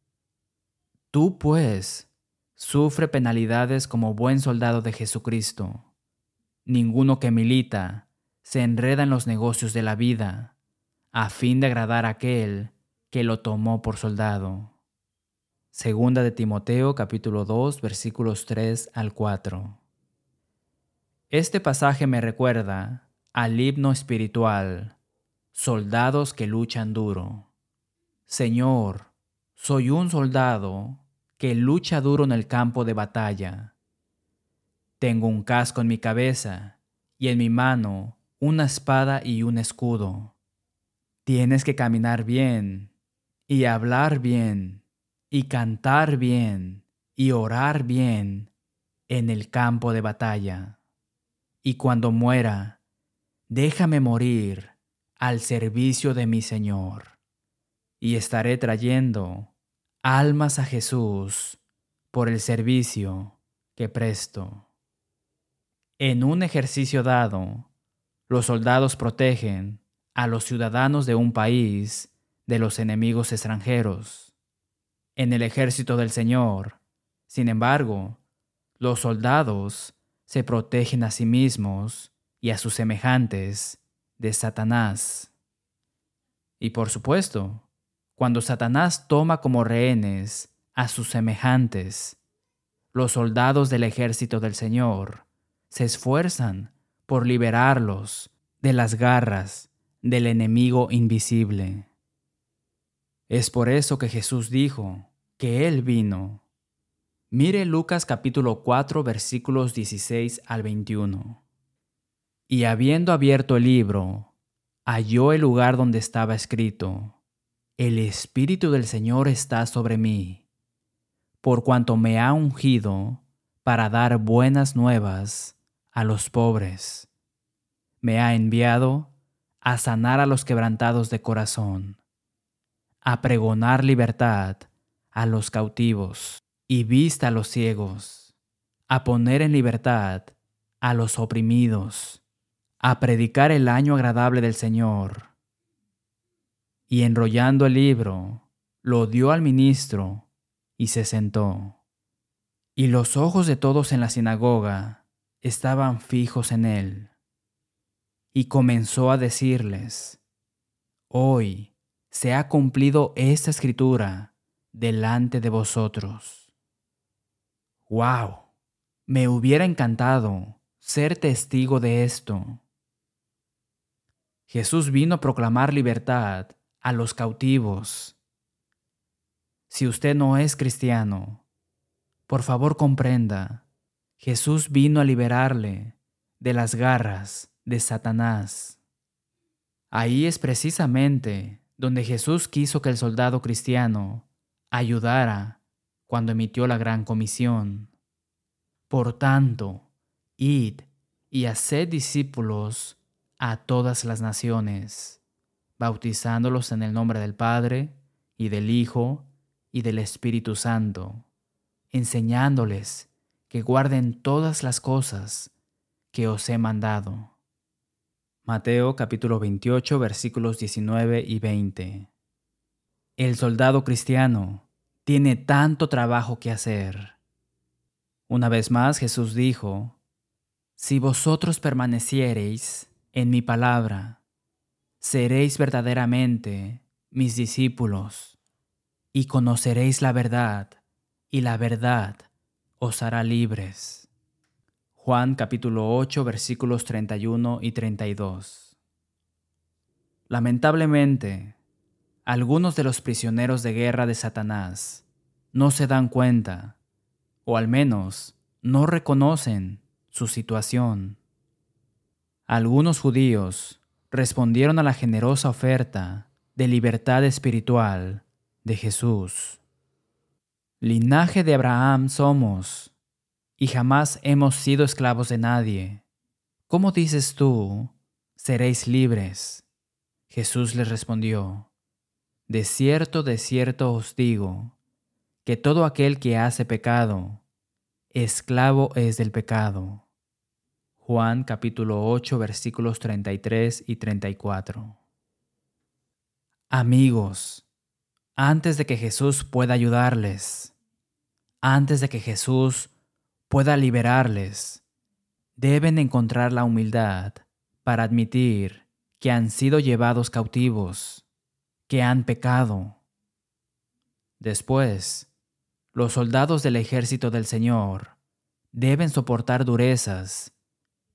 Tú, 1.11 1.38
pues, 1.38 2.11
sufre 2.54 3.09
penalidades 3.09 3.88
como 3.88 4.14
buen 4.14 4.40
soldado 4.40 4.80
de 4.80 4.92
Jesucristo. 4.92 5.85
Ninguno 6.64 7.18
que 7.21 7.30
milita 7.30 8.09
se 8.42 8.62
enreda 8.62 9.02
en 9.02 9.11
los 9.11 9.26
negocios 9.26 9.73
de 9.73 9.82
la 9.82 9.97
vida 9.97 10.56
a 11.11 11.28
fin 11.28 11.61
de 11.61 11.66
agradar 11.66 12.06
a 12.06 12.11
aquel 12.11 12.71
que 13.11 13.25
lo 13.25 13.40
tomó 13.40 13.82
por 13.82 13.99
soldado. 13.99 14.72
Segunda 15.75 16.23
de 16.23 16.31
Timoteo 16.31 16.95
capítulo 16.95 17.47
2 17.47 17.81
versículos 17.81 18.45
3 18.45 18.91
al 18.93 19.14
4. 19.14 19.79
Este 21.31 21.61
pasaje 21.61 22.07
me 22.07 22.21
recuerda 22.21 23.09
al 23.33 23.59
himno 23.59 23.91
espiritual, 23.91 24.99
Soldados 25.50 26.35
que 26.35 26.47
luchan 26.47 26.93
duro. 26.93 27.55
Señor, 28.26 29.12
soy 29.55 29.88
un 29.88 30.11
soldado 30.11 30.99
que 31.38 31.55
lucha 31.55 32.02
duro 32.02 32.25
en 32.25 32.33
el 32.33 32.47
campo 32.47 32.85
de 32.85 32.93
batalla. 32.93 33.75
Tengo 34.99 35.26
un 35.26 35.43
casco 35.43 35.81
en 35.81 35.87
mi 35.87 35.97
cabeza 35.97 36.81
y 37.17 37.29
en 37.29 37.38
mi 37.38 37.49
mano 37.49 38.19
una 38.41 38.67
espada 38.67 39.23
y 39.25 39.43
un 39.43 39.57
escudo. 39.57 40.37
Tienes 41.25 41.64
que 41.64 41.75
caminar 41.75 42.25
bien 42.25 42.93
y 43.49 43.64
hablar 43.64 44.19
bien, 44.19 44.82
y 45.35 45.45
cantar 45.45 46.19
bien, 46.19 46.85
y 47.17 47.31
orar 47.31 47.85
bien 47.85 48.53
en 49.09 49.31
el 49.31 49.49
campo 49.49 49.95
de 49.95 50.03
batalla. 50.03 50.83
Y 51.62 51.77
cuando 51.77 52.12
muera, 52.12 52.83
déjame 53.49 54.01
morir 54.01 54.73
al 55.19 55.41
servicio 55.41 56.12
de 56.12 56.27
mi 56.27 56.43
Señor, 56.43 57.19
y 57.99 58.17
estaré 58.17 58.59
trayendo 58.59 59.55
almas 60.03 60.59
a 60.59 60.67
Jesús 60.67 61.59
por 62.11 62.29
el 62.29 62.39
servicio 62.39 63.41
que 63.75 63.89
presto. 63.89 64.69
En 65.99 66.25
un 66.25 66.43
ejercicio 66.43 67.03
dado, 67.03 67.71
los 68.29 68.45
soldados 68.45 68.97
protegen 68.97 69.81
a 70.12 70.27
los 70.27 70.45
ciudadanos 70.45 71.07
de 71.07 71.15
un 71.15 71.33
país 71.33 72.12
de 72.47 72.59
los 72.59 72.79
enemigos 72.79 73.33
extranjeros. 73.33 74.32
En 75.14 75.33
el 75.33 75.42
ejército 75.42 75.97
del 75.97 76.11
Señor, 76.11 76.78
sin 77.26 77.49
embargo, 77.49 78.19
los 78.78 79.00
soldados 79.00 79.95
se 80.25 80.45
protegen 80.45 81.04
a 81.04 81.11
sí 81.11 81.26
mismos 81.26 82.12
y 82.40 82.50
a 82.50 82.59
sus 82.59 82.75
semejantes 82.75 83.78
de 84.19 84.33
Satanás. 84.33 85.33
Y 86.59 86.71
por 86.71 86.88
supuesto, 86.88 87.69
cuando 88.14 88.40
Satanás 88.40 89.07
toma 89.09 89.40
como 89.40 89.64
rehenes 89.64 90.54
a 90.75 90.88
sus 90.88 91.11
semejantes, 91.11 92.16
los 92.92 93.12
soldados 93.12 93.69
del 93.69 93.85
ejército 93.85 94.40
del 94.40 94.54
Señor 94.54 95.26
se 95.69 95.85
esfuerzan 95.85 96.73
por 97.07 97.26
liberarlos 97.26 98.31
de 98.61 98.73
las 98.73 98.95
garras 98.95 99.71
del 100.02 100.26
enemigo 100.26 100.88
invisible. 100.90 101.87
Es 103.33 103.49
por 103.49 103.71
eso 103.71 103.97
que 103.97 104.11
Jesús 104.11 104.51
dijo 104.51 105.09
que 105.39 105.67
Él 105.67 105.81
vino. 105.81 106.45
Mire 107.31 107.65
Lucas 107.65 108.05
capítulo 108.05 108.62
4 108.62 109.03
versículos 109.03 109.73
16 109.73 110.43
al 110.45 110.62
21. 110.62 111.43
Y 112.47 112.65
habiendo 112.65 113.11
abierto 113.11 113.57
el 113.57 113.65
libro, 113.65 114.35
halló 114.85 115.33
el 115.33 115.41
lugar 115.41 115.79
donde 115.79 115.97
estaba 115.97 116.35
escrito, 116.35 117.23
El 117.79 117.99
Espíritu 117.99 118.71
del 118.71 118.85
Señor 118.85 119.29
está 119.29 119.65
sobre 119.65 119.97
mí, 119.97 120.47
por 121.41 121.65
cuanto 121.65 121.97
me 121.97 122.21
ha 122.21 122.35
ungido 122.35 123.23
para 123.62 123.89
dar 123.89 124.19
buenas 124.19 124.77
nuevas 124.77 125.57
a 125.91 126.05
los 126.05 126.29
pobres. 126.29 127.09
Me 128.03 128.21
ha 128.21 128.35
enviado 128.35 129.09
a 129.59 129.79
sanar 129.79 130.21
a 130.21 130.27
los 130.27 130.45
quebrantados 130.45 131.09
de 131.09 131.23
corazón 131.23 132.01
a 133.04 133.21
pregonar 133.21 133.85
libertad 133.85 134.56
a 135.11 135.26
los 135.26 135.50
cautivos 135.50 136.44
y 136.68 136.85
vista 136.85 137.28
a 137.28 137.30
los 137.30 137.49
ciegos, 137.49 138.37
a 138.88 139.04
poner 139.04 139.42
en 139.42 139.52
libertad 139.52 140.25
a 140.80 140.94
los 140.94 141.18
oprimidos, 141.18 142.23
a 142.78 143.00
predicar 143.00 143.52
el 143.52 143.68
año 143.68 143.94
agradable 143.94 144.40
del 144.40 144.54
Señor. 144.54 145.35
Y 146.88 147.02
enrollando 147.02 147.66
el 147.66 147.75
libro, 147.75 148.50
lo 148.82 149.06
dio 149.06 149.30
al 149.30 149.42
ministro 149.42 150.28
y 150.76 150.88
se 150.88 151.04
sentó. 151.04 151.85
Y 152.75 152.87
los 152.87 153.16
ojos 153.16 153.47
de 153.47 153.56
todos 153.56 153.92
en 153.92 154.00
la 154.00 154.09
sinagoga 154.09 155.06
estaban 155.40 156.00
fijos 156.00 156.52
en 156.52 156.64
él. 156.64 157.11
Y 158.32 158.47
comenzó 158.47 159.11
a 159.11 159.18
decirles, 159.18 160.21
Hoy 161.09 161.72
se 162.12 162.35
ha 162.35 162.47
cumplido 162.47 163.14
esta 163.16 163.50
escritura 163.50 164.35
delante 164.71 165.40
de 165.40 165.49
vosotros. 165.49 166.52
¡Wow! 167.88 168.50
Me 169.07 169.28
hubiera 169.28 169.64
encantado 169.64 170.61
ser 170.79 171.16
testigo 171.16 171.81
de 171.81 172.05
esto. 172.05 172.61
Jesús 174.44 174.90
vino 174.90 175.14
a 175.14 175.20
proclamar 175.20 175.72
libertad 175.72 176.48
a 176.81 176.92
los 176.92 177.14
cautivos. 177.14 178.20
Si 179.68 179.88
usted 179.88 180.14
no 180.14 180.37
es 180.37 180.55
cristiano, 180.55 181.46
por 182.27 182.42
favor 182.42 182.77
comprenda, 182.77 183.64
Jesús 184.18 184.70
vino 184.70 185.01
a 185.01 185.05
liberarle 185.05 185.96
de 186.40 186.53
las 186.53 186.75
garras 186.75 187.51
de 187.64 187.81
Satanás. 187.81 188.79
Ahí 189.88 190.27
es 190.27 190.38
precisamente 190.38 191.62
donde 191.83 192.05
Jesús 192.05 192.47
quiso 192.47 192.81
que 192.81 192.90
el 192.90 192.97
soldado 192.97 193.42
cristiano 193.42 194.25
ayudara 194.71 195.62
cuando 196.07 196.31
emitió 196.31 196.68
la 196.68 196.79
gran 196.79 197.05
comisión. 197.05 197.90
Por 198.87 199.18
tanto, 199.18 199.90
id 200.37 200.83
y 201.29 201.47
haced 201.47 201.88
discípulos 201.88 202.99
a 203.37 203.57
todas 203.57 204.05
las 204.05 204.23
naciones, 204.23 205.23
bautizándolos 205.77 206.71
en 206.71 206.85
el 206.85 206.92
nombre 206.92 207.18
del 207.18 207.35
Padre 207.35 207.92
y 208.37 208.49
del 208.49 208.71
Hijo 208.71 209.25
y 209.73 209.83
del 209.83 209.99
Espíritu 209.99 210.55
Santo, 210.55 211.25
enseñándoles 211.90 213.09
que 213.49 213.61
guarden 213.61 214.23
todas 214.23 214.62
las 214.62 214.81
cosas 214.81 215.51
que 216.12 216.29
os 216.29 216.49
he 216.49 216.59
mandado 216.59 217.32
Mateo 218.44 218.96
capítulo 218.96 219.38
28 219.38 220.00
versículos 220.00 220.59
19 220.59 221.22
y 221.24 221.38
20. 221.38 222.09
El 223.16 223.37
soldado 223.37 223.85
cristiano 223.85 224.68
tiene 225.05 225.37
tanto 225.37 225.88
trabajo 225.88 226.40
que 226.40 226.50
hacer. 226.50 227.12
Una 228.26 228.48
vez 228.48 228.72
más 228.72 228.98
Jesús 228.98 229.35
dijo, 229.35 230.00
Si 230.74 230.98
vosotros 230.98 231.61
permaneciereis 231.61 232.88
en 233.12 233.31
mi 233.31 233.42
palabra, 233.42 234.22
seréis 234.98 235.57
verdaderamente 235.57 236.83
mis 237.11 237.37
discípulos, 237.37 238.40
y 239.12 239.26
conoceréis 239.26 240.02
la 240.02 240.11
verdad, 240.11 240.68
y 241.31 241.42
la 241.42 241.57
verdad 241.59 242.16
os 242.81 243.02
hará 243.02 243.22
libres. 243.22 244.02
Juan 245.05 245.35
capítulo 245.35 245.97
8 245.97 246.23
versículos 246.23 246.85
31 246.85 247.59
y 247.61 247.73
32. 247.73 248.77
Lamentablemente, 250.29 251.57
algunos 252.25 252.77
de 252.77 252.85
los 252.85 253.01
prisioneros 253.01 253.65
de 253.65 253.73
guerra 253.73 254.07
de 254.07 254.15
Satanás 254.15 255.05
no 255.51 255.73
se 255.73 255.88
dan 255.88 256.09
cuenta, 256.09 256.77
o 257.43 257.57
al 257.57 257.67
menos 257.67 258.37
no 258.62 258.87
reconocen 258.87 259.81
su 260.09 260.29
situación. 260.29 261.17
Algunos 262.47 263.01
judíos 263.01 263.81
respondieron 264.12 264.79
a 264.79 264.85
la 264.85 264.95
generosa 264.95 265.49
oferta 265.49 266.29
de 266.55 266.69
libertad 266.69 267.25
espiritual 267.25 268.23
de 268.62 268.77
Jesús. 268.77 269.59
Linaje 270.79 271.43
de 271.43 271.55
Abraham 271.55 272.09
somos 272.09 272.91
y 273.62 273.68
jamás 273.68 274.18
hemos 274.25 274.57
sido 274.57 274.85
esclavos 274.85 275.29
de 275.29 275.38
nadie. 275.38 276.03
¿Cómo 276.66 276.90
dices 276.90 277.37
tú, 277.37 277.88
seréis 278.35 278.88
libres? 278.88 279.62
Jesús 280.29 280.75
les 280.75 280.88
respondió, 280.88 281.70
De 282.48 282.64
cierto, 282.64 283.22
de 283.22 283.38
cierto 283.38 283.92
os 283.92 284.16
digo, 284.16 284.77
que 285.44 285.57
todo 285.57 285.85
aquel 285.85 286.18
que 286.18 286.37
hace 286.37 286.64
pecado, 286.64 287.40
esclavo 288.11 288.90
es 288.96 289.16
del 289.16 289.31
pecado. 289.31 290.09
Juan 290.98 291.44
capítulo 291.44 292.05
8 292.11 292.40
versículos 292.40 292.98
33 292.98 293.85
y 293.87 293.94
34. 293.94 294.98
Amigos, 296.68 297.64
antes 298.35 298.77
de 298.77 298.87
que 298.87 298.96
Jesús 298.96 299.44
pueda 299.44 299.72
ayudarles, 299.75 300.75
antes 301.61 302.01
de 302.01 302.09
que 302.09 302.18
Jesús 302.18 302.91
pueda 303.53 303.77
liberarles, 303.77 304.83
deben 305.57 305.99
encontrar 305.99 306.55
la 306.55 306.65
humildad 306.65 307.35
para 307.83 308.03
admitir 308.03 308.88
que 309.19 309.31
han 309.31 309.51
sido 309.51 309.79
llevados 309.79 310.31
cautivos, 310.31 311.27
que 311.87 312.03
han 312.03 312.25
pecado. 312.25 313.03
Después, 314.38 315.37
los 315.93 316.15
soldados 316.15 316.62
del 316.62 316.77
ejército 316.77 317.31
del 317.31 317.45
Señor 317.45 318.17
deben 318.71 319.11
soportar 319.11 319.67
durezas 319.67 320.57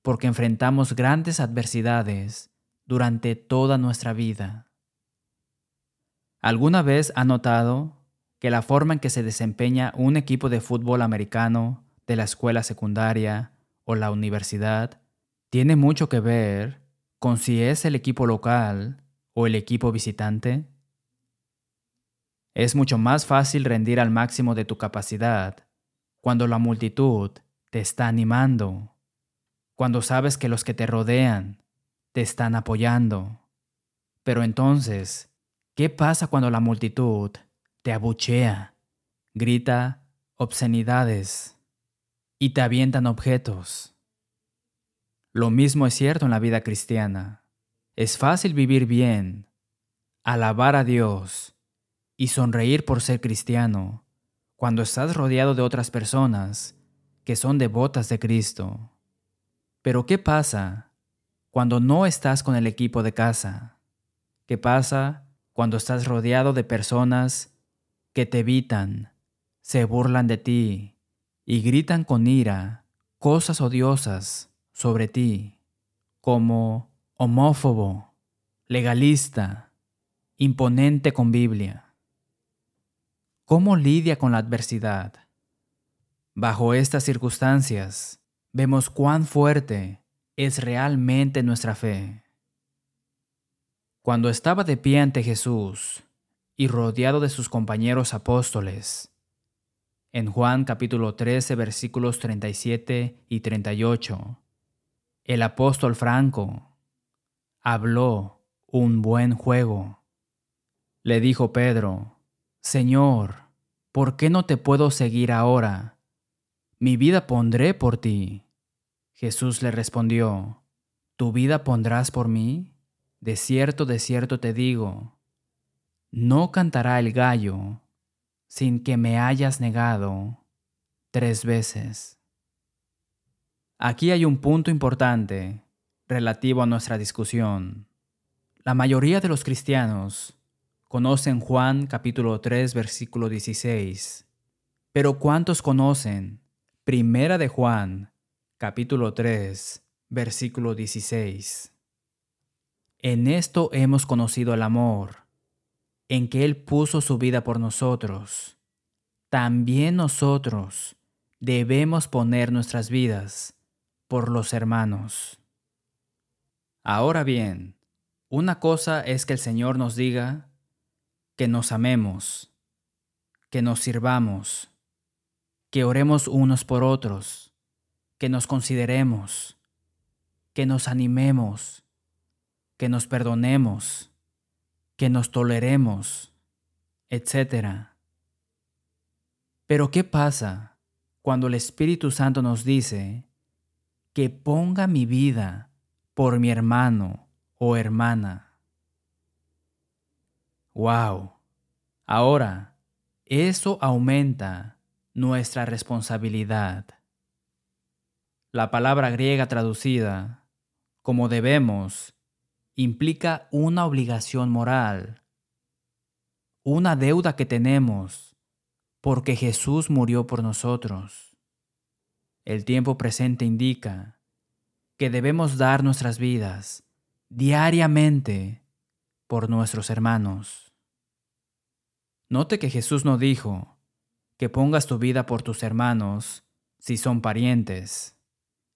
porque 0.02 0.28
enfrentamos 0.28 0.94
grandes 0.94 1.40
adversidades 1.40 2.52
durante 2.86 3.34
toda 3.34 3.78
nuestra 3.78 4.12
vida. 4.12 4.70
¿Alguna 6.40 6.82
vez 6.82 7.12
ha 7.16 7.24
notado 7.24 7.96
que 8.38 8.50
la 8.50 8.62
forma 8.62 8.94
en 8.94 9.00
que 9.00 9.10
se 9.10 9.24
desempeña 9.24 9.92
un 9.96 10.16
equipo 10.16 10.48
de 10.48 10.60
fútbol 10.60 11.02
americano 11.02 11.87
de 12.08 12.16
la 12.16 12.24
escuela 12.24 12.64
secundaria 12.64 13.52
o 13.84 13.94
la 13.94 14.10
universidad 14.10 15.00
tiene 15.50 15.76
mucho 15.76 16.08
que 16.08 16.20
ver 16.20 16.80
con 17.18 17.36
si 17.36 17.62
es 17.62 17.84
el 17.84 17.94
equipo 17.94 18.26
local 18.26 19.04
o 19.34 19.46
el 19.46 19.54
equipo 19.54 19.92
visitante? 19.92 20.64
Es 22.54 22.74
mucho 22.74 22.98
más 22.98 23.26
fácil 23.26 23.64
rendir 23.64 24.00
al 24.00 24.10
máximo 24.10 24.54
de 24.54 24.64
tu 24.64 24.78
capacidad 24.78 25.68
cuando 26.20 26.46
la 26.46 26.58
multitud 26.58 27.30
te 27.70 27.80
está 27.80 28.08
animando, 28.08 28.96
cuando 29.76 30.00
sabes 30.00 30.38
que 30.38 30.48
los 30.48 30.64
que 30.64 30.74
te 30.74 30.86
rodean 30.86 31.62
te 32.12 32.22
están 32.22 32.54
apoyando. 32.54 33.42
Pero 34.22 34.42
entonces, 34.42 35.30
¿qué 35.74 35.90
pasa 35.90 36.26
cuando 36.26 36.50
la 36.50 36.60
multitud 36.60 37.30
te 37.82 37.92
abuchea, 37.92 38.74
grita 39.34 40.02
obscenidades 40.36 41.57
y 42.38 42.50
te 42.50 42.60
avientan 42.60 43.06
objetos? 43.06 43.94
Lo 45.32 45.50
mismo 45.50 45.86
es 45.86 45.94
cierto 45.94 46.24
en 46.24 46.30
la 46.30 46.38
vida 46.38 46.62
cristiana. 46.62 47.44
Es 47.96 48.18
fácil 48.18 48.54
vivir 48.54 48.86
bien, 48.86 49.50
alabar 50.24 50.76
a 50.76 50.84
Dios 50.84 51.56
y 52.16 52.28
sonreír 52.28 52.84
por 52.84 53.00
ser 53.00 53.20
cristiano 53.20 54.04
cuando 54.56 54.82
estás 54.82 55.14
rodeado 55.14 55.54
de 55.54 55.62
otras 55.62 55.90
personas 55.90 56.76
que 57.24 57.36
son 57.36 57.58
devotas 57.58 58.08
de 58.08 58.18
Cristo. 58.18 58.90
Pero 59.82 60.06
¿qué 60.06 60.18
pasa 60.18 60.90
cuando 61.50 61.80
no 61.80 62.06
estás 62.06 62.42
con 62.42 62.56
el 62.56 62.66
equipo 62.66 63.02
de 63.02 63.14
casa? 63.14 63.78
¿Qué 64.46 64.58
pasa 64.58 65.28
cuando 65.52 65.76
estás 65.76 66.06
rodeado 66.06 66.52
de 66.52 66.64
personas 66.64 67.52
que 68.12 68.26
te 68.26 68.40
evitan, 68.40 69.12
se 69.60 69.84
burlan 69.84 70.26
de 70.26 70.38
ti 70.38 70.97
y 71.50 71.62
gritan 71.62 72.04
con 72.04 72.26
ira 72.26 72.84
cosas 73.16 73.62
odiosas 73.62 74.50
sobre 74.70 75.08
ti, 75.08 75.58
como 76.20 76.90
homófobo, 77.14 78.12
legalista, 78.66 79.72
imponente 80.36 81.14
con 81.14 81.32
Biblia? 81.32 81.94
¿Cómo 83.46 83.76
lidia 83.76 84.18
con 84.18 84.32
la 84.32 84.38
adversidad? 84.38 85.14
Bajo 86.34 86.74
estas 86.74 87.04
circunstancias, 87.04 88.20
vemos 88.52 88.90
cuán 88.90 89.24
fuerte 89.24 90.02
es 90.36 90.62
realmente 90.62 91.42
nuestra 91.42 91.74
fe. 91.74 92.24
Cuando 94.02 94.28
estaba 94.28 94.64
de 94.64 94.76
pie 94.76 95.00
ante 95.00 95.22
Jesús 95.22 96.02
y 96.58 96.68
rodeado 96.68 97.20
de 97.20 97.30
sus 97.30 97.48
compañeros 97.48 98.12
apóstoles, 98.12 99.14
en 100.12 100.30
Juan 100.30 100.64
capítulo 100.64 101.14
13 101.14 101.54
versículos 101.54 102.18
37 102.18 103.24
y 103.28 103.40
38, 103.40 104.38
el 105.24 105.42
apóstol 105.42 105.94
Franco 105.94 106.76
habló 107.60 108.40
un 108.66 109.02
buen 109.02 109.34
juego. 109.34 110.02
Le 111.02 111.20
dijo 111.20 111.52
Pedro, 111.52 112.16
Señor, 112.60 113.36
¿por 113.92 114.16
qué 114.16 114.30
no 114.30 114.46
te 114.46 114.56
puedo 114.56 114.90
seguir 114.90 115.32
ahora? 115.32 115.98
Mi 116.78 116.96
vida 116.96 117.26
pondré 117.26 117.74
por 117.74 117.98
ti. 117.98 118.44
Jesús 119.12 119.62
le 119.62 119.70
respondió, 119.70 120.62
¿Tu 121.16 121.32
vida 121.32 121.64
pondrás 121.64 122.10
por 122.10 122.28
mí? 122.28 122.72
De 123.20 123.36
cierto, 123.36 123.84
de 123.84 123.98
cierto 123.98 124.38
te 124.38 124.54
digo, 124.54 125.18
no 126.10 126.52
cantará 126.52 126.98
el 127.00 127.12
gallo 127.12 127.80
sin 128.48 128.82
que 128.82 128.96
me 128.96 129.18
hayas 129.18 129.60
negado 129.60 130.44
tres 131.10 131.44
veces. 131.44 132.18
Aquí 133.78 134.10
hay 134.10 134.24
un 134.24 134.38
punto 134.38 134.70
importante 134.70 135.62
relativo 136.08 136.62
a 136.62 136.66
nuestra 136.66 136.98
discusión. 136.98 137.86
La 138.64 138.74
mayoría 138.74 139.20
de 139.20 139.28
los 139.28 139.44
cristianos 139.44 140.36
conocen 140.88 141.38
Juan 141.38 141.86
capítulo 141.86 142.40
3 142.40 142.74
versículo 142.74 143.28
16. 143.28 144.26
Pero 144.92 145.18
¿cuántos 145.18 145.62
conocen 145.62 146.40
Primera 146.84 147.38
de 147.38 147.48
Juan 147.48 148.12
capítulo 148.56 149.12
3 149.14 149.84
versículo 150.08 150.74
16? 150.74 151.72
En 153.00 153.28
esto 153.28 153.70
hemos 153.72 154.06
conocido 154.06 154.54
el 154.54 154.62
amor, 154.62 155.27
en 156.08 156.28
que 156.28 156.44
Él 156.44 156.56
puso 156.56 157.00
su 157.00 157.18
vida 157.18 157.44
por 157.44 157.60
nosotros. 157.60 158.56
También 159.30 159.96
nosotros 159.96 160.96
debemos 161.38 162.08
poner 162.08 162.50
nuestras 162.50 162.90
vidas 162.90 163.54
por 164.08 164.30
los 164.30 164.52
hermanos. 164.52 165.38
Ahora 166.82 167.24
bien, 167.24 167.76
una 168.30 168.58
cosa 168.58 169.02
es 169.02 169.26
que 169.26 169.34
el 169.34 169.38
Señor 169.38 169.78
nos 169.78 169.94
diga, 169.94 170.48
que 171.36 171.48
nos 171.48 171.72
amemos, 171.72 172.50
que 173.50 173.62
nos 173.62 173.80
sirvamos, 173.80 174.70
que 175.70 175.84
oremos 175.84 176.28
unos 176.28 176.64
por 176.64 176.82
otros, 176.82 177.52
que 178.18 178.28
nos 178.28 178.46
consideremos, 178.46 179.58
que 180.54 180.66
nos 180.66 180.88
animemos, 180.88 181.84
que 182.76 182.88
nos 182.88 183.06
perdonemos, 183.06 184.10
que 184.98 185.08
nos 185.08 185.30
toleremos, 185.30 186.34
etc. 187.08 187.86
Pero 189.66 189.92
¿qué 189.92 190.02
pasa 190.02 190.76
cuando 191.22 191.46
el 191.46 191.54
Espíritu 191.54 192.10
Santo 192.10 192.42
nos 192.42 192.64
dice 192.64 193.24
que 194.12 194.28
ponga 194.28 194.88
mi 194.88 195.06
vida 195.06 195.70
por 196.14 196.40
mi 196.40 196.50
hermano 196.50 197.28
o 197.58 197.76
hermana? 197.76 198.54
¡Wow! 200.74 201.34
Ahora, 202.04 202.74
eso 203.24 203.78
aumenta 203.80 204.78
nuestra 205.14 205.64
responsabilidad. 205.64 206.86
La 208.50 208.72
palabra 208.72 209.10
griega 209.10 209.46
traducida 209.46 210.42
como 211.02 211.28
debemos 211.28 212.17
implica 212.78 213.48
una 213.50 213.84
obligación 213.86 214.50
moral, 214.50 215.24
una 216.62 216.94
deuda 216.94 217.34
que 217.34 217.44
tenemos 217.44 218.36
porque 219.00 219.34
Jesús 219.34 219.90
murió 219.90 220.28
por 220.28 220.44
nosotros. 220.44 221.36
El 222.44 222.64
tiempo 222.64 222.96
presente 222.96 223.44
indica 223.44 224.20
que 224.96 225.10
debemos 225.10 225.58
dar 225.58 225.82
nuestras 225.82 226.20
vidas 226.20 226.84
diariamente 227.28 228.62
por 229.26 229.50
nuestros 229.50 229.90
hermanos. 229.90 230.72
Note 232.28 232.60
que 232.60 232.70
Jesús 232.70 233.04
no 233.04 233.18
dijo 233.18 233.76
que 234.36 234.48
pongas 234.48 234.86
tu 234.86 234.98
vida 234.98 235.26
por 235.26 235.42
tus 235.42 235.64
hermanos 235.64 236.44
si 236.78 236.96
son 236.96 237.22
parientes. 237.22 238.16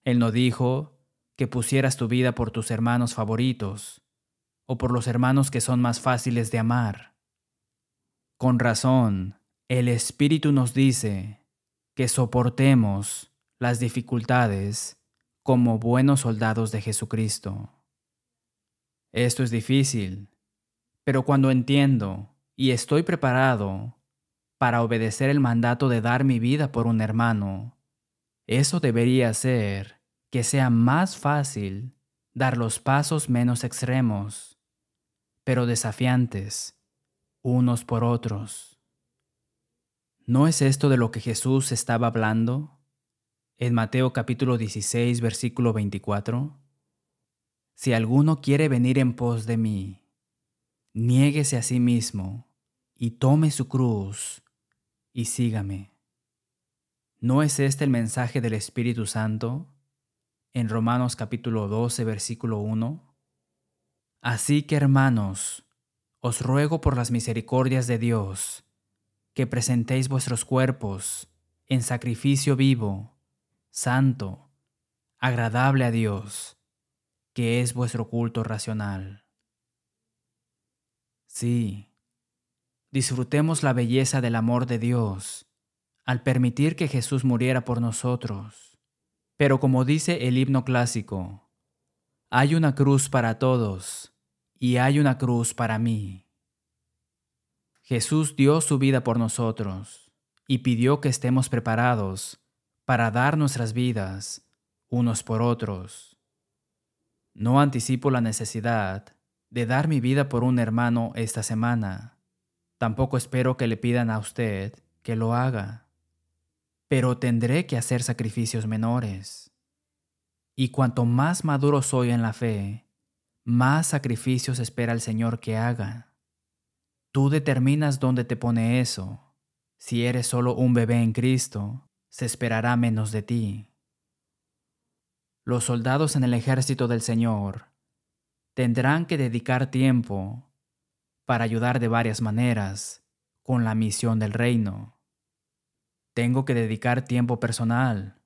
Él 0.03 0.19
no 0.19 0.31
dijo 0.31 0.99
que 1.35 1.47
pusieras 1.47 1.97
tu 1.97 2.07
vida 2.07 2.33
por 2.33 2.51
tus 2.51 2.71
hermanos 2.71 3.13
favoritos 3.13 4.01
o 4.65 4.77
por 4.77 4.91
los 4.91 5.07
hermanos 5.07 5.51
que 5.51 5.61
son 5.61 5.81
más 5.81 5.99
fáciles 5.99 6.51
de 6.51 6.59
amar. 6.59 7.15
Con 8.37 8.59
razón, 8.59 9.39
el 9.67 9.87
Espíritu 9.87 10.51
nos 10.51 10.73
dice 10.73 11.39
que 11.95 12.07
soportemos 12.07 13.31
las 13.59 13.79
dificultades 13.79 14.97
como 15.43 15.79
buenos 15.79 16.21
soldados 16.21 16.71
de 16.71 16.81
Jesucristo. 16.81 17.71
Esto 19.11 19.43
es 19.43 19.51
difícil, 19.51 20.29
pero 21.03 21.23
cuando 21.23 21.51
entiendo 21.51 22.29
y 22.55 22.71
estoy 22.71 23.03
preparado 23.03 23.97
para 24.57 24.81
obedecer 24.81 25.29
el 25.29 25.39
mandato 25.39 25.89
de 25.89 26.01
dar 26.01 26.23
mi 26.23 26.39
vida 26.39 26.71
por 26.71 26.87
un 26.87 27.01
hermano. 27.01 27.77
Eso 28.47 28.79
debería 28.79 29.29
hacer 29.29 30.02
que 30.33 30.43
sea 30.43 30.71
más 30.71 31.15
fácil 31.15 31.93
dar 32.33 32.57
los 32.57 32.79
pasos 32.79 33.29
menos 33.29 33.63
extremos, 33.63 34.57
pero 35.43 35.67
desafiantes, 35.67 36.75
unos 37.43 37.85
por 37.85 38.03
otros. 38.03 38.79
¿No 40.25 40.47
es 40.47 40.63
esto 40.63 40.89
de 40.89 40.97
lo 40.97 41.11
que 41.11 41.19
Jesús 41.19 41.71
estaba 41.71 42.07
hablando? 42.07 42.79
En 43.59 43.75
Mateo 43.75 44.11
capítulo 44.11 44.57
16, 44.57 45.21
versículo 45.21 45.71
24. 45.71 46.59
Si 47.75 47.93
alguno 47.93 48.41
quiere 48.41 48.69
venir 48.69 48.97
en 48.97 49.15
pos 49.15 49.45
de 49.45 49.57
mí, 49.57 50.01
niéguese 50.93 51.57
a 51.57 51.61
sí 51.61 51.79
mismo 51.79 52.47
y 52.95 53.11
tome 53.19 53.51
su 53.51 53.67
cruz 53.67 54.41
y 55.11 55.25
sígame. 55.25 55.91
¿No 57.19 57.43
es 57.43 57.59
este 57.59 57.83
el 57.83 57.91
mensaje 57.91 58.41
del 58.41 58.53
Espíritu 58.53 59.05
Santo 59.05 59.69
en 60.53 60.69
Romanos 60.69 61.15
capítulo 61.15 61.67
12 61.67 62.03
versículo 62.03 62.59
1? 62.59 63.15
Así 64.21 64.63
que 64.63 64.75
hermanos, 64.75 65.65
os 66.19 66.41
ruego 66.41 66.79
por 66.79 66.95
las 66.95 67.11
misericordias 67.11 67.87
de 67.87 67.97
Dios, 67.97 68.63
que 69.33 69.47
presentéis 69.47 70.07
vuestros 70.07 70.45
cuerpos 70.45 71.27
en 71.67 71.81
sacrificio 71.81 72.55
vivo, 72.55 73.17
santo, 73.71 74.51
agradable 75.17 75.85
a 75.85 75.91
Dios, 75.91 76.57
que 77.33 77.61
es 77.61 77.73
vuestro 77.73 78.09
culto 78.09 78.43
racional. 78.43 79.25
Sí, 81.25 81.89
disfrutemos 82.91 83.63
la 83.63 83.73
belleza 83.73 84.21
del 84.21 84.35
amor 84.35 84.67
de 84.67 84.77
Dios 84.77 85.47
al 86.05 86.21
permitir 86.21 86.75
que 86.75 86.87
Jesús 86.87 87.23
muriera 87.23 87.65
por 87.65 87.81
nosotros. 87.81 88.72
Pero 89.37 89.59
como 89.59 89.85
dice 89.85 90.27
el 90.27 90.37
himno 90.37 90.63
clásico, 90.63 91.49
hay 92.29 92.55
una 92.55 92.75
cruz 92.75 93.09
para 93.09 93.39
todos 93.39 94.13
y 94.59 94.77
hay 94.77 94.99
una 94.99 95.17
cruz 95.17 95.53
para 95.53 95.79
mí. 95.79 96.27
Jesús 97.81 98.35
dio 98.35 98.61
su 98.61 98.79
vida 98.79 99.03
por 99.03 99.19
nosotros 99.19 100.11
y 100.47 100.59
pidió 100.59 101.01
que 101.01 101.09
estemos 101.09 101.49
preparados 101.49 102.39
para 102.85 103.11
dar 103.11 103.37
nuestras 103.37 103.73
vidas 103.73 104.47
unos 104.89 105.23
por 105.23 105.41
otros. 105.41 106.17
No 107.33 107.59
anticipo 107.59 108.11
la 108.11 108.21
necesidad 108.21 109.15
de 109.49 109.65
dar 109.65 109.87
mi 109.87 109.99
vida 109.99 110.29
por 110.29 110.43
un 110.43 110.59
hermano 110.59 111.11
esta 111.15 111.43
semana. 111.43 112.17
Tampoco 112.77 113.17
espero 113.17 113.57
que 113.57 113.67
le 113.67 113.77
pidan 113.77 114.09
a 114.09 114.19
usted 114.19 114.73
que 115.01 115.15
lo 115.15 115.33
haga. 115.33 115.82
Pero 116.93 117.17
tendré 117.17 117.65
que 117.65 117.75
hacer 117.75 118.03
sacrificios 118.03 118.67
menores. 118.67 119.49
Y 120.55 120.69
cuanto 120.69 121.05
más 121.05 121.43
maduro 121.43 121.81
soy 121.81 122.11
en 122.11 122.21
la 122.21 122.33
fe, 122.33 122.87
más 123.43 123.87
sacrificios 123.87 124.59
espera 124.59 124.93
el 124.93 125.01
Señor 125.01 125.39
que 125.39 125.57
haga. 125.57 126.13
Tú 127.11 127.31
determinas 127.31 127.99
dónde 127.99 128.25
te 128.25 128.35
pone 128.35 128.79
eso. 128.79 129.33
Si 129.79 130.05
eres 130.05 130.27
solo 130.27 130.53
un 130.53 130.75
bebé 130.75 131.01
en 131.01 131.13
Cristo, 131.13 131.89
se 132.09 132.27
esperará 132.27 132.75
menos 132.75 133.11
de 133.11 133.23
ti. 133.23 133.73
Los 135.43 135.63
soldados 135.63 136.15
en 136.15 136.23
el 136.23 136.35
ejército 136.35 136.87
del 136.87 137.01
Señor 137.01 137.71
tendrán 138.53 139.07
que 139.07 139.17
dedicar 139.17 139.71
tiempo 139.71 140.53
para 141.25 141.43
ayudar 141.43 141.79
de 141.79 141.87
varias 141.87 142.21
maneras 142.21 143.03
con 143.41 143.63
la 143.63 143.73
misión 143.73 144.19
del 144.19 144.33
reino. 144.33 144.93
Tengo 146.13 146.45
que 146.45 146.53
dedicar 146.53 147.05
tiempo 147.05 147.39
personal, 147.39 148.21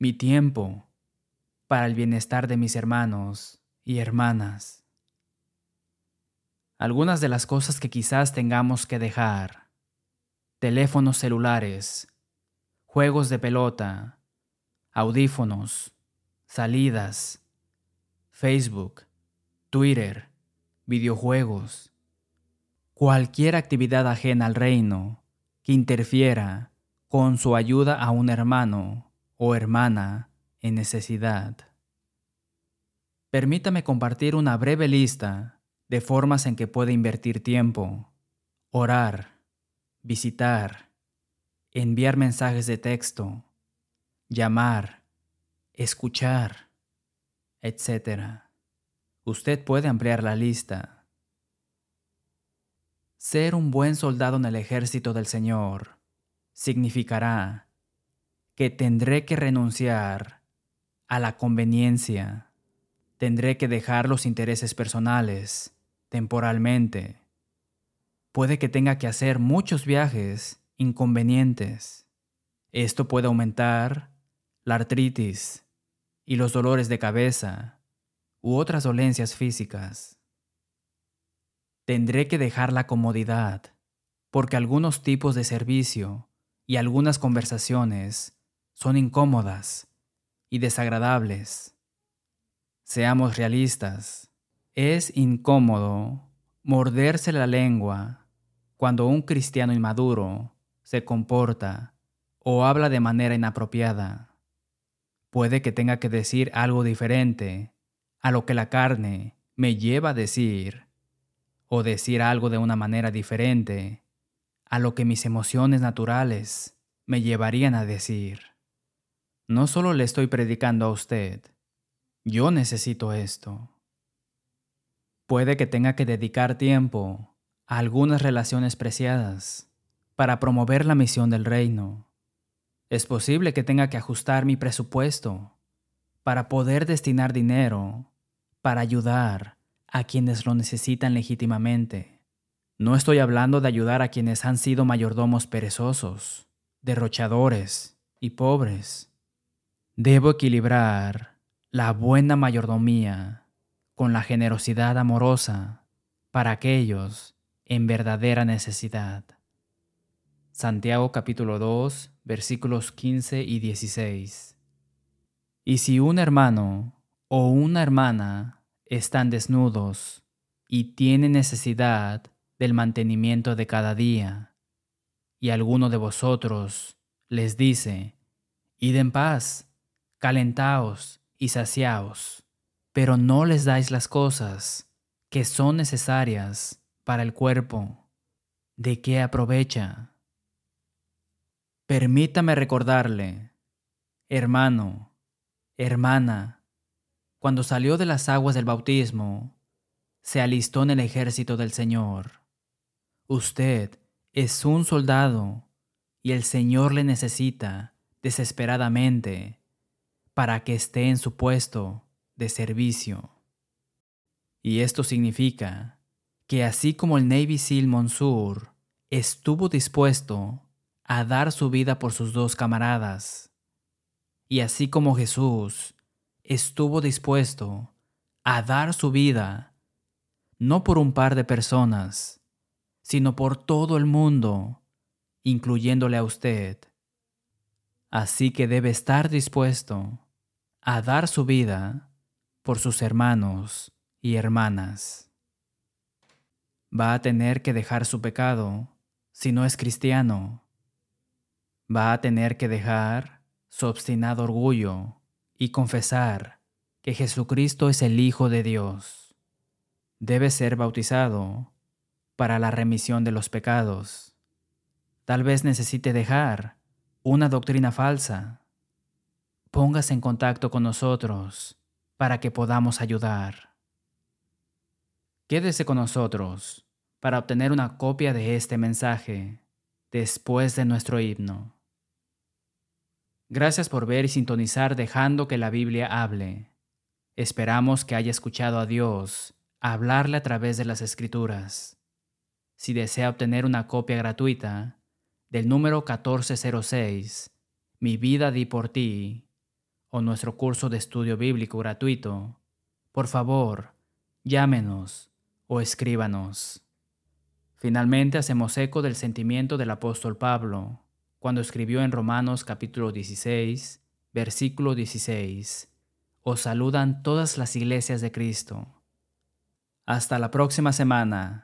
mi 0.00 0.12
tiempo, 0.12 0.88
para 1.68 1.86
el 1.86 1.94
bienestar 1.94 2.48
de 2.48 2.56
mis 2.56 2.74
hermanos 2.74 3.62
y 3.84 3.98
hermanas. 3.98 4.84
Algunas 6.76 7.20
de 7.20 7.28
las 7.28 7.46
cosas 7.46 7.78
que 7.78 7.88
quizás 7.88 8.32
tengamos 8.32 8.86
que 8.86 8.98
dejar. 8.98 9.70
Teléfonos 10.58 11.18
celulares, 11.18 12.08
juegos 12.84 13.28
de 13.28 13.38
pelota, 13.38 14.18
audífonos, 14.92 15.94
salidas, 16.46 17.46
Facebook, 18.32 19.06
Twitter, 19.70 20.30
videojuegos, 20.84 21.92
cualquier 22.92 23.54
actividad 23.54 24.08
ajena 24.08 24.46
al 24.46 24.56
reino 24.56 25.22
que 25.62 25.72
interfiera 25.72 26.73
con 27.14 27.38
su 27.38 27.54
ayuda 27.54 27.94
a 27.94 28.10
un 28.10 28.28
hermano 28.28 29.12
o 29.36 29.54
hermana 29.54 30.30
en 30.58 30.74
necesidad. 30.74 31.56
Permítame 33.30 33.84
compartir 33.84 34.34
una 34.34 34.56
breve 34.56 34.88
lista 34.88 35.60
de 35.86 36.00
formas 36.00 36.44
en 36.44 36.56
que 36.56 36.66
puede 36.66 36.90
invertir 36.90 37.40
tiempo, 37.40 38.12
orar, 38.70 39.38
visitar, 40.02 40.90
enviar 41.70 42.16
mensajes 42.16 42.66
de 42.66 42.78
texto, 42.78 43.44
llamar, 44.28 45.04
escuchar, 45.72 46.68
etc. 47.62 48.40
Usted 49.22 49.64
puede 49.64 49.86
ampliar 49.86 50.24
la 50.24 50.34
lista. 50.34 51.06
Ser 53.18 53.54
un 53.54 53.70
buen 53.70 53.94
soldado 53.94 54.36
en 54.36 54.46
el 54.46 54.56
ejército 54.56 55.12
del 55.12 55.26
Señor 55.26 56.02
significará 56.54 57.68
que 58.54 58.70
tendré 58.70 59.24
que 59.24 59.36
renunciar 59.36 60.40
a 61.08 61.18
la 61.18 61.36
conveniencia, 61.36 62.52
tendré 63.18 63.58
que 63.58 63.68
dejar 63.68 64.08
los 64.08 64.24
intereses 64.24 64.74
personales 64.74 65.76
temporalmente. 66.08 67.20
Puede 68.32 68.58
que 68.58 68.68
tenga 68.68 68.98
que 68.98 69.08
hacer 69.08 69.40
muchos 69.40 69.84
viajes 69.84 70.62
inconvenientes. 70.76 72.06
Esto 72.70 73.08
puede 73.08 73.26
aumentar 73.26 74.10
la 74.64 74.76
artritis 74.76 75.66
y 76.24 76.36
los 76.36 76.52
dolores 76.52 76.88
de 76.88 76.98
cabeza 76.98 77.80
u 78.40 78.56
otras 78.56 78.84
dolencias 78.84 79.34
físicas. 79.34 80.18
Tendré 81.84 82.28
que 82.28 82.38
dejar 82.38 82.72
la 82.72 82.86
comodidad 82.86 83.74
porque 84.30 84.56
algunos 84.56 85.02
tipos 85.02 85.34
de 85.34 85.44
servicio 85.44 86.28
y 86.66 86.76
algunas 86.76 87.18
conversaciones 87.18 88.36
son 88.72 88.96
incómodas 88.96 89.88
y 90.50 90.58
desagradables. 90.58 91.74
Seamos 92.82 93.36
realistas. 93.36 94.30
Es 94.74 95.16
incómodo 95.16 96.28
morderse 96.62 97.32
la 97.32 97.46
lengua 97.46 98.26
cuando 98.76 99.06
un 99.06 99.22
cristiano 99.22 99.72
inmaduro 99.72 100.54
se 100.82 101.04
comporta 101.04 101.94
o 102.38 102.64
habla 102.64 102.88
de 102.88 103.00
manera 103.00 103.34
inapropiada. 103.34 104.34
Puede 105.30 105.62
que 105.62 105.72
tenga 105.72 105.98
que 105.98 106.08
decir 106.08 106.50
algo 106.54 106.84
diferente 106.84 107.72
a 108.20 108.30
lo 108.30 108.46
que 108.46 108.54
la 108.54 108.68
carne 108.68 109.36
me 109.56 109.76
lleva 109.76 110.10
a 110.10 110.14
decir, 110.14 110.86
o 111.68 111.82
decir 111.82 112.22
algo 112.22 112.50
de 112.50 112.58
una 112.58 112.76
manera 112.76 113.10
diferente 113.10 114.03
a 114.68 114.78
lo 114.78 114.94
que 114.94 115.04
mis 115.04 115.24
emociones 115.26 115.80
naturales 115.80 116.76
me 117.06 117.22
llevarían 117.22 117.74
a 117.74 117.84
decir. 117.84 118.40
No 119.46 119.66
solo 119.66 119.92
le 119.92 120.04
estoy 120.04 120.26
predicando 120.26 120.86
a 120.86 120.90
usted, 120.90 121.40
yo 122.24 122.50
necesito 122.50 123.12
esto. 123.12 123.70
Puede 125.26 125.56
que 125.56 125.66
tenga 125.66 125.96
que 125.96 126.06
dedicar 126.06 126.56
tiempo 126.56 127.34
a 127.66 127.78
algunas 127.78 128.22
relaciones 128.22 128.76
preciadas 128.76 129.70
para 130.16 130.40
promover 130.40 130.86
la 130.86 130.94
misión 130.94 131.30
del 131.30 131.44
reino. 131.44 132.08
Es 132.88 133.06
posible 133.06 133.52
que 133.52 133.64
tenga 133.64 133.90
que 133.90 133.96
ajustar 133.96 134.44
mi 134.44 134.56
presupuesto 134.56 135.58
para 136.22 136.48
poder 136.48 136.86
destinar 136.86 137.32
dinero 137.32 138.10
para 138.62 138.80
ayudar 138.80 139.58
a 139.86 140.04
quienes 140.04 140.46
lo 140.46 140.54
necesitan 140.54 141.12
legítimamente. 141.12 142.13
No 142.76 142.96
estoy 142.96 143.20
hablando 143.20 143.60
de 143.60 143.68
ayudar 143.68 144.02
a 144.02 144.08
quienes 144.08 144.44
han 144.44 144.58
sido 144.58 144.84
mayordomos 144.84 145.46
perezosos, 145.46 146.48
derrochadores 146.82 147.96
y 148.18 148.30
pobres. 148.30 149.12
Debo 149.94 150.30
equilibrar 150.30 151.38
la 151.70 151.92
buena 151.92 152.34
mayordomía 152.34 153.46
con 153.94 154.12
la 154.12 154.22
generosidad 154.22 154.98
amorosa 154.98 155.84
para 156.32 156.50
aquellos 156.50 157.36
en 157.64 157.86
verdadera 157.86 158.44
necesidad. 158.44 159.24
Santiago 160.50 161.12
capítulo 161.12 161.60
2 161.60 162.10
versículos 162.24 162.90
15 162.90 163.42
y 163.42 163.60
16. 163.60 164.56
Y 165.64 165.78
si 165.78 166.00
un 166.00 166.18
hermano 166.18 167.00
o 167.28 167.50
una 167.50 167.82
hermana 167.82 168.64
están 168.86 169.30
desnudos 169.30 170.24
y 170.68 170.94
tienen 170.94 171.32
necesidad 171.32 172.33
del 172.58 172.74
mantenimiento 172.74 173.56
de 173.56 173.66
cada 173.66 173.94
día, 173.94 174.54
y 175.40 175.50
alguno 175.50 175.90
de 175.90 175.96
vosotros 175.96 176.96
les 177.28 177.56
dice, 177.56 178.16
Id 178.78 178.96
en 178.96 179.12
paz, 179.12 179.68
calentaos 180.18 181.20
y 181.38 181.48
saciaos, 181.48 182.44
pero 182.92 183.16
no 183.16 183.44
les 183.44 183.64
dais 183.64 183.90
las 183.90 184.08
cosas 184.08 184.90
que 185.28 185.44
son 185.44 185.76
necesarias 185.76 186.82
para 187.02 187.22
el 187.22 187.34
cuerpo, 187.34 188.08
¿de 188.76 189.00
qué 189.00 189.20
aprovecha? 189.20 190.14
Permítame 191.86 192.54
recordarle, 192.54 193.52
hermano, 194.28 195.12
hermana, 195.76 196.62
cuando 197.38 197.62
salió 197.62 197.98
de 197.98 198.06
las 198.06 198.28
aguas 198.28 198.54
del 198.54 198.64
bautismo, 198.64 199.54
se 200.22 200.40
alistó 200.40 200.82
en 200.84 200.90
el 200.90 201.00
ejército 201.00 201.58
del 201.58 201.72
Señor. 201.72 202.43
Usted 203.26 203.98
es 204.32 204.66
un 204.66 204.84
soldado 204.84 205.64
y 206.22 206.32
el 206.32 206.42
Señor 206.44 206.92
le 206.92 207.04
necesita 207.04 207.94
desesperadamente 208.22 209.60
para 210.34 210.62
que 210.62 210.74
esté 210.74 211.08
en 211.08 211.16
su 211.16 211.34
puesto 211.34 212.04
de 212.36 212.50
servicio. 212.50 213.30
Y 214.62 214.80
esto 214.80 215.04
significa 215.04 215.98
que 216.46 216.64
así 216.64 216.92
como 216.92 217.16
el 217.16 217.26
Navy 217.26 217.56
SEAL 217.56 217.86
Monsur 217.86 218.74
estuvo 219.08 219.70
dispuesto 219.70 220.62
a 221.04 221.24
dar 221.24 221.50
su 221.50 221.70
vida 221.70 221.98
por 221.98 222.12
sus 222.12 222.34
dos 222.34 222.56
camaradas. 222.56 223.50
Y 224.48 224.60
así 224.60 224.88
como 224.88 225.14
Jesús 225.14 225.94
estuvo 226.42 227.00
dispuesto 227.00 227.94
a 228.42 228.60
dar 228.60 228.92
su 228.92 229.10
vida, 229.10 229.74
no 230.58 230.84
por 230.84 230.98
un 230.98 231.14
par 231.14 231.34
de 231.34 231.44
personas, 231.44 232.43
sino 233.04 233.36
por 233.36 233.58
todo 233.58 233.98
el 233.98 234.06
mundo, 234.06 234.80
incluyéndole 235.42 236.16
a 236.16 236.24
usted. 236.24 236.78
Así 238.10 238.50
que 238.50 238.66
debe 238.66 238.88
estar 238.88 239.28
dispuesto 239.28 240.18
a 240.80 241.02
dar 241.02 241.28
su 241.28 241.44
vida 241.44 242.08
por 242.62 242.78
sus 242.78 243.02
hermanos 243.02 243.92
y 244.22 244.36
hermanas. 244.36 245.30
Va 246.98 247.12
a 247.12 247.20
tener 247.20 247.60
que 247.60 247.74
dejar 247.74 248.06
su 248.06 248.22
pecado 248.22 248.88
si 249.32 249.52
no 249.52 249.66
es 249.66 249.76
cristiano. 249.76 250.64
Va 251.94 252.14
a 252.14 252.22
tener 252.22 252.56
que 252.56 252.68
dejar 252.68 253.42
su 253.68 253.86
obstinado 253.86 254.44
orgullo 254.44 255.20
y 255.58 255.72
confesar 255.72 256.60
que 257.02 257.12
Jesucristo 257.12 257.90
es 257.90 258.00
el 258.00 258.18
Hijo 258.18 258.48
de 258.48 258.62
Dios. 258.62 259.34
Debe 260.20 260.50
ser 260.50 260.76
bautizado 260.76 261.73
para 262.36 262.58
la 262.58 262.70
remisión 262.70 263.24
de 263.24 263.30
los 263.30 263.48
pecados. 263.48 264.34
Tal 265.24 265.42
vez 265.42 265.64
necesite 265.64 266.12
dejar 266.12 266.76
una 267.22 267.48
doctrina 267.48 267.92
falsa. 267.92 268.60
Póngase 269.70 270.14
en 270.14 270.20
contacto 270.20 270.70
con 270.70 270.82
nosotros 270.82 271.78
para 272.16 272.40
que 272.40 272.50
podamos 272.50 273.00
ayudar. 273.00 273.70
Quédese 275.46 275.84
con 275.84 275.96
nosotros 275.96 276.86
para 277.20 277.38
obtener 277.38 277.72
una 277.72 277.96
copia 277.96 278.32
de 278.32 278.56
este 278.56 278.78
mensaje 278.78 279.60
después 280.10 280.76
de 280.76 280.84
nuestro 280.84 281.20
himno. 281.20 281.74
Gracias 283.48 283.88
por 283.88 284.06
ver 284.06 284.24
y 284.24 284.28
sintonizar 284.28 284.96
dejando 284.96 285.48
que 285.48 285.58
la 285.58 285.70
Biblia 285.70 286.06
hable. 286.06 286.70
Esperamos 287.36 288.04
que 288.04 288.14
haya 288.14 288.30
escuchado 288.30 288.78
a 288.78 288.86
Dios 288.86 289.54
hablarle 289.80 290.38
a 290.38 290.42
través 290.42 290.76
de 290.76 290.84
las 290.84 291.02
Escrituras. 291.02 291.98
Si 292.84 292.92
desea 292.92 293.30
obtener 293.30 293.64
una 293.64 293.86
copia 293.86 294.14
gratuita 294.14 294.98
del 295.48 295.70
número 295.70 296.04
1406, 296.06 297.50
Mi 297.98 298.18
vida 298.18 298.50
di 298.50 298.66
por 298.66 298.90
ti, 298.90 299.48
o 300.10 300.20
nuestro 300.20 300.58
curso 300.58 300.90
de 300.90 300.98
estudio 300.98 301.38
bíblico 301.38 301.78
gratuito, 301.78 302.60
por 303.10 303.26
favor, 303.26 303.94
llámenos 304.42 305.30
o 305.66 305.80
escríbanos. 305.80 306.84
Finalmente 307.76 308.36
hacemos 308.36 308.76
eco 308.76 309.00
del 309.00 309.14
sentimiento 309.14 309.78
del 309.78 309.90
apóstol 309.90 310.36
Pablo 310.36 311.06
cuando 311.38 311.62
escribió 311.62 312.02
en 312.02 312.12
Romanos 312.12 312.64
capítulo 312.64 313.12
16, 313.12 314.02
versículo 314.34 314.94
16, 314.94 315.88
Os 316.42 316.60
saludan 316.60 317.22
todas 317.22 317.56
las 317.56 317.76
iglesias 317.76 318.20
de 318.20 318.30
Cristo. 318.30 319.02
Hasta 320.04 320.38
la 320.38 320.50
próxima 320.50 320.92
semana 320.92 321.63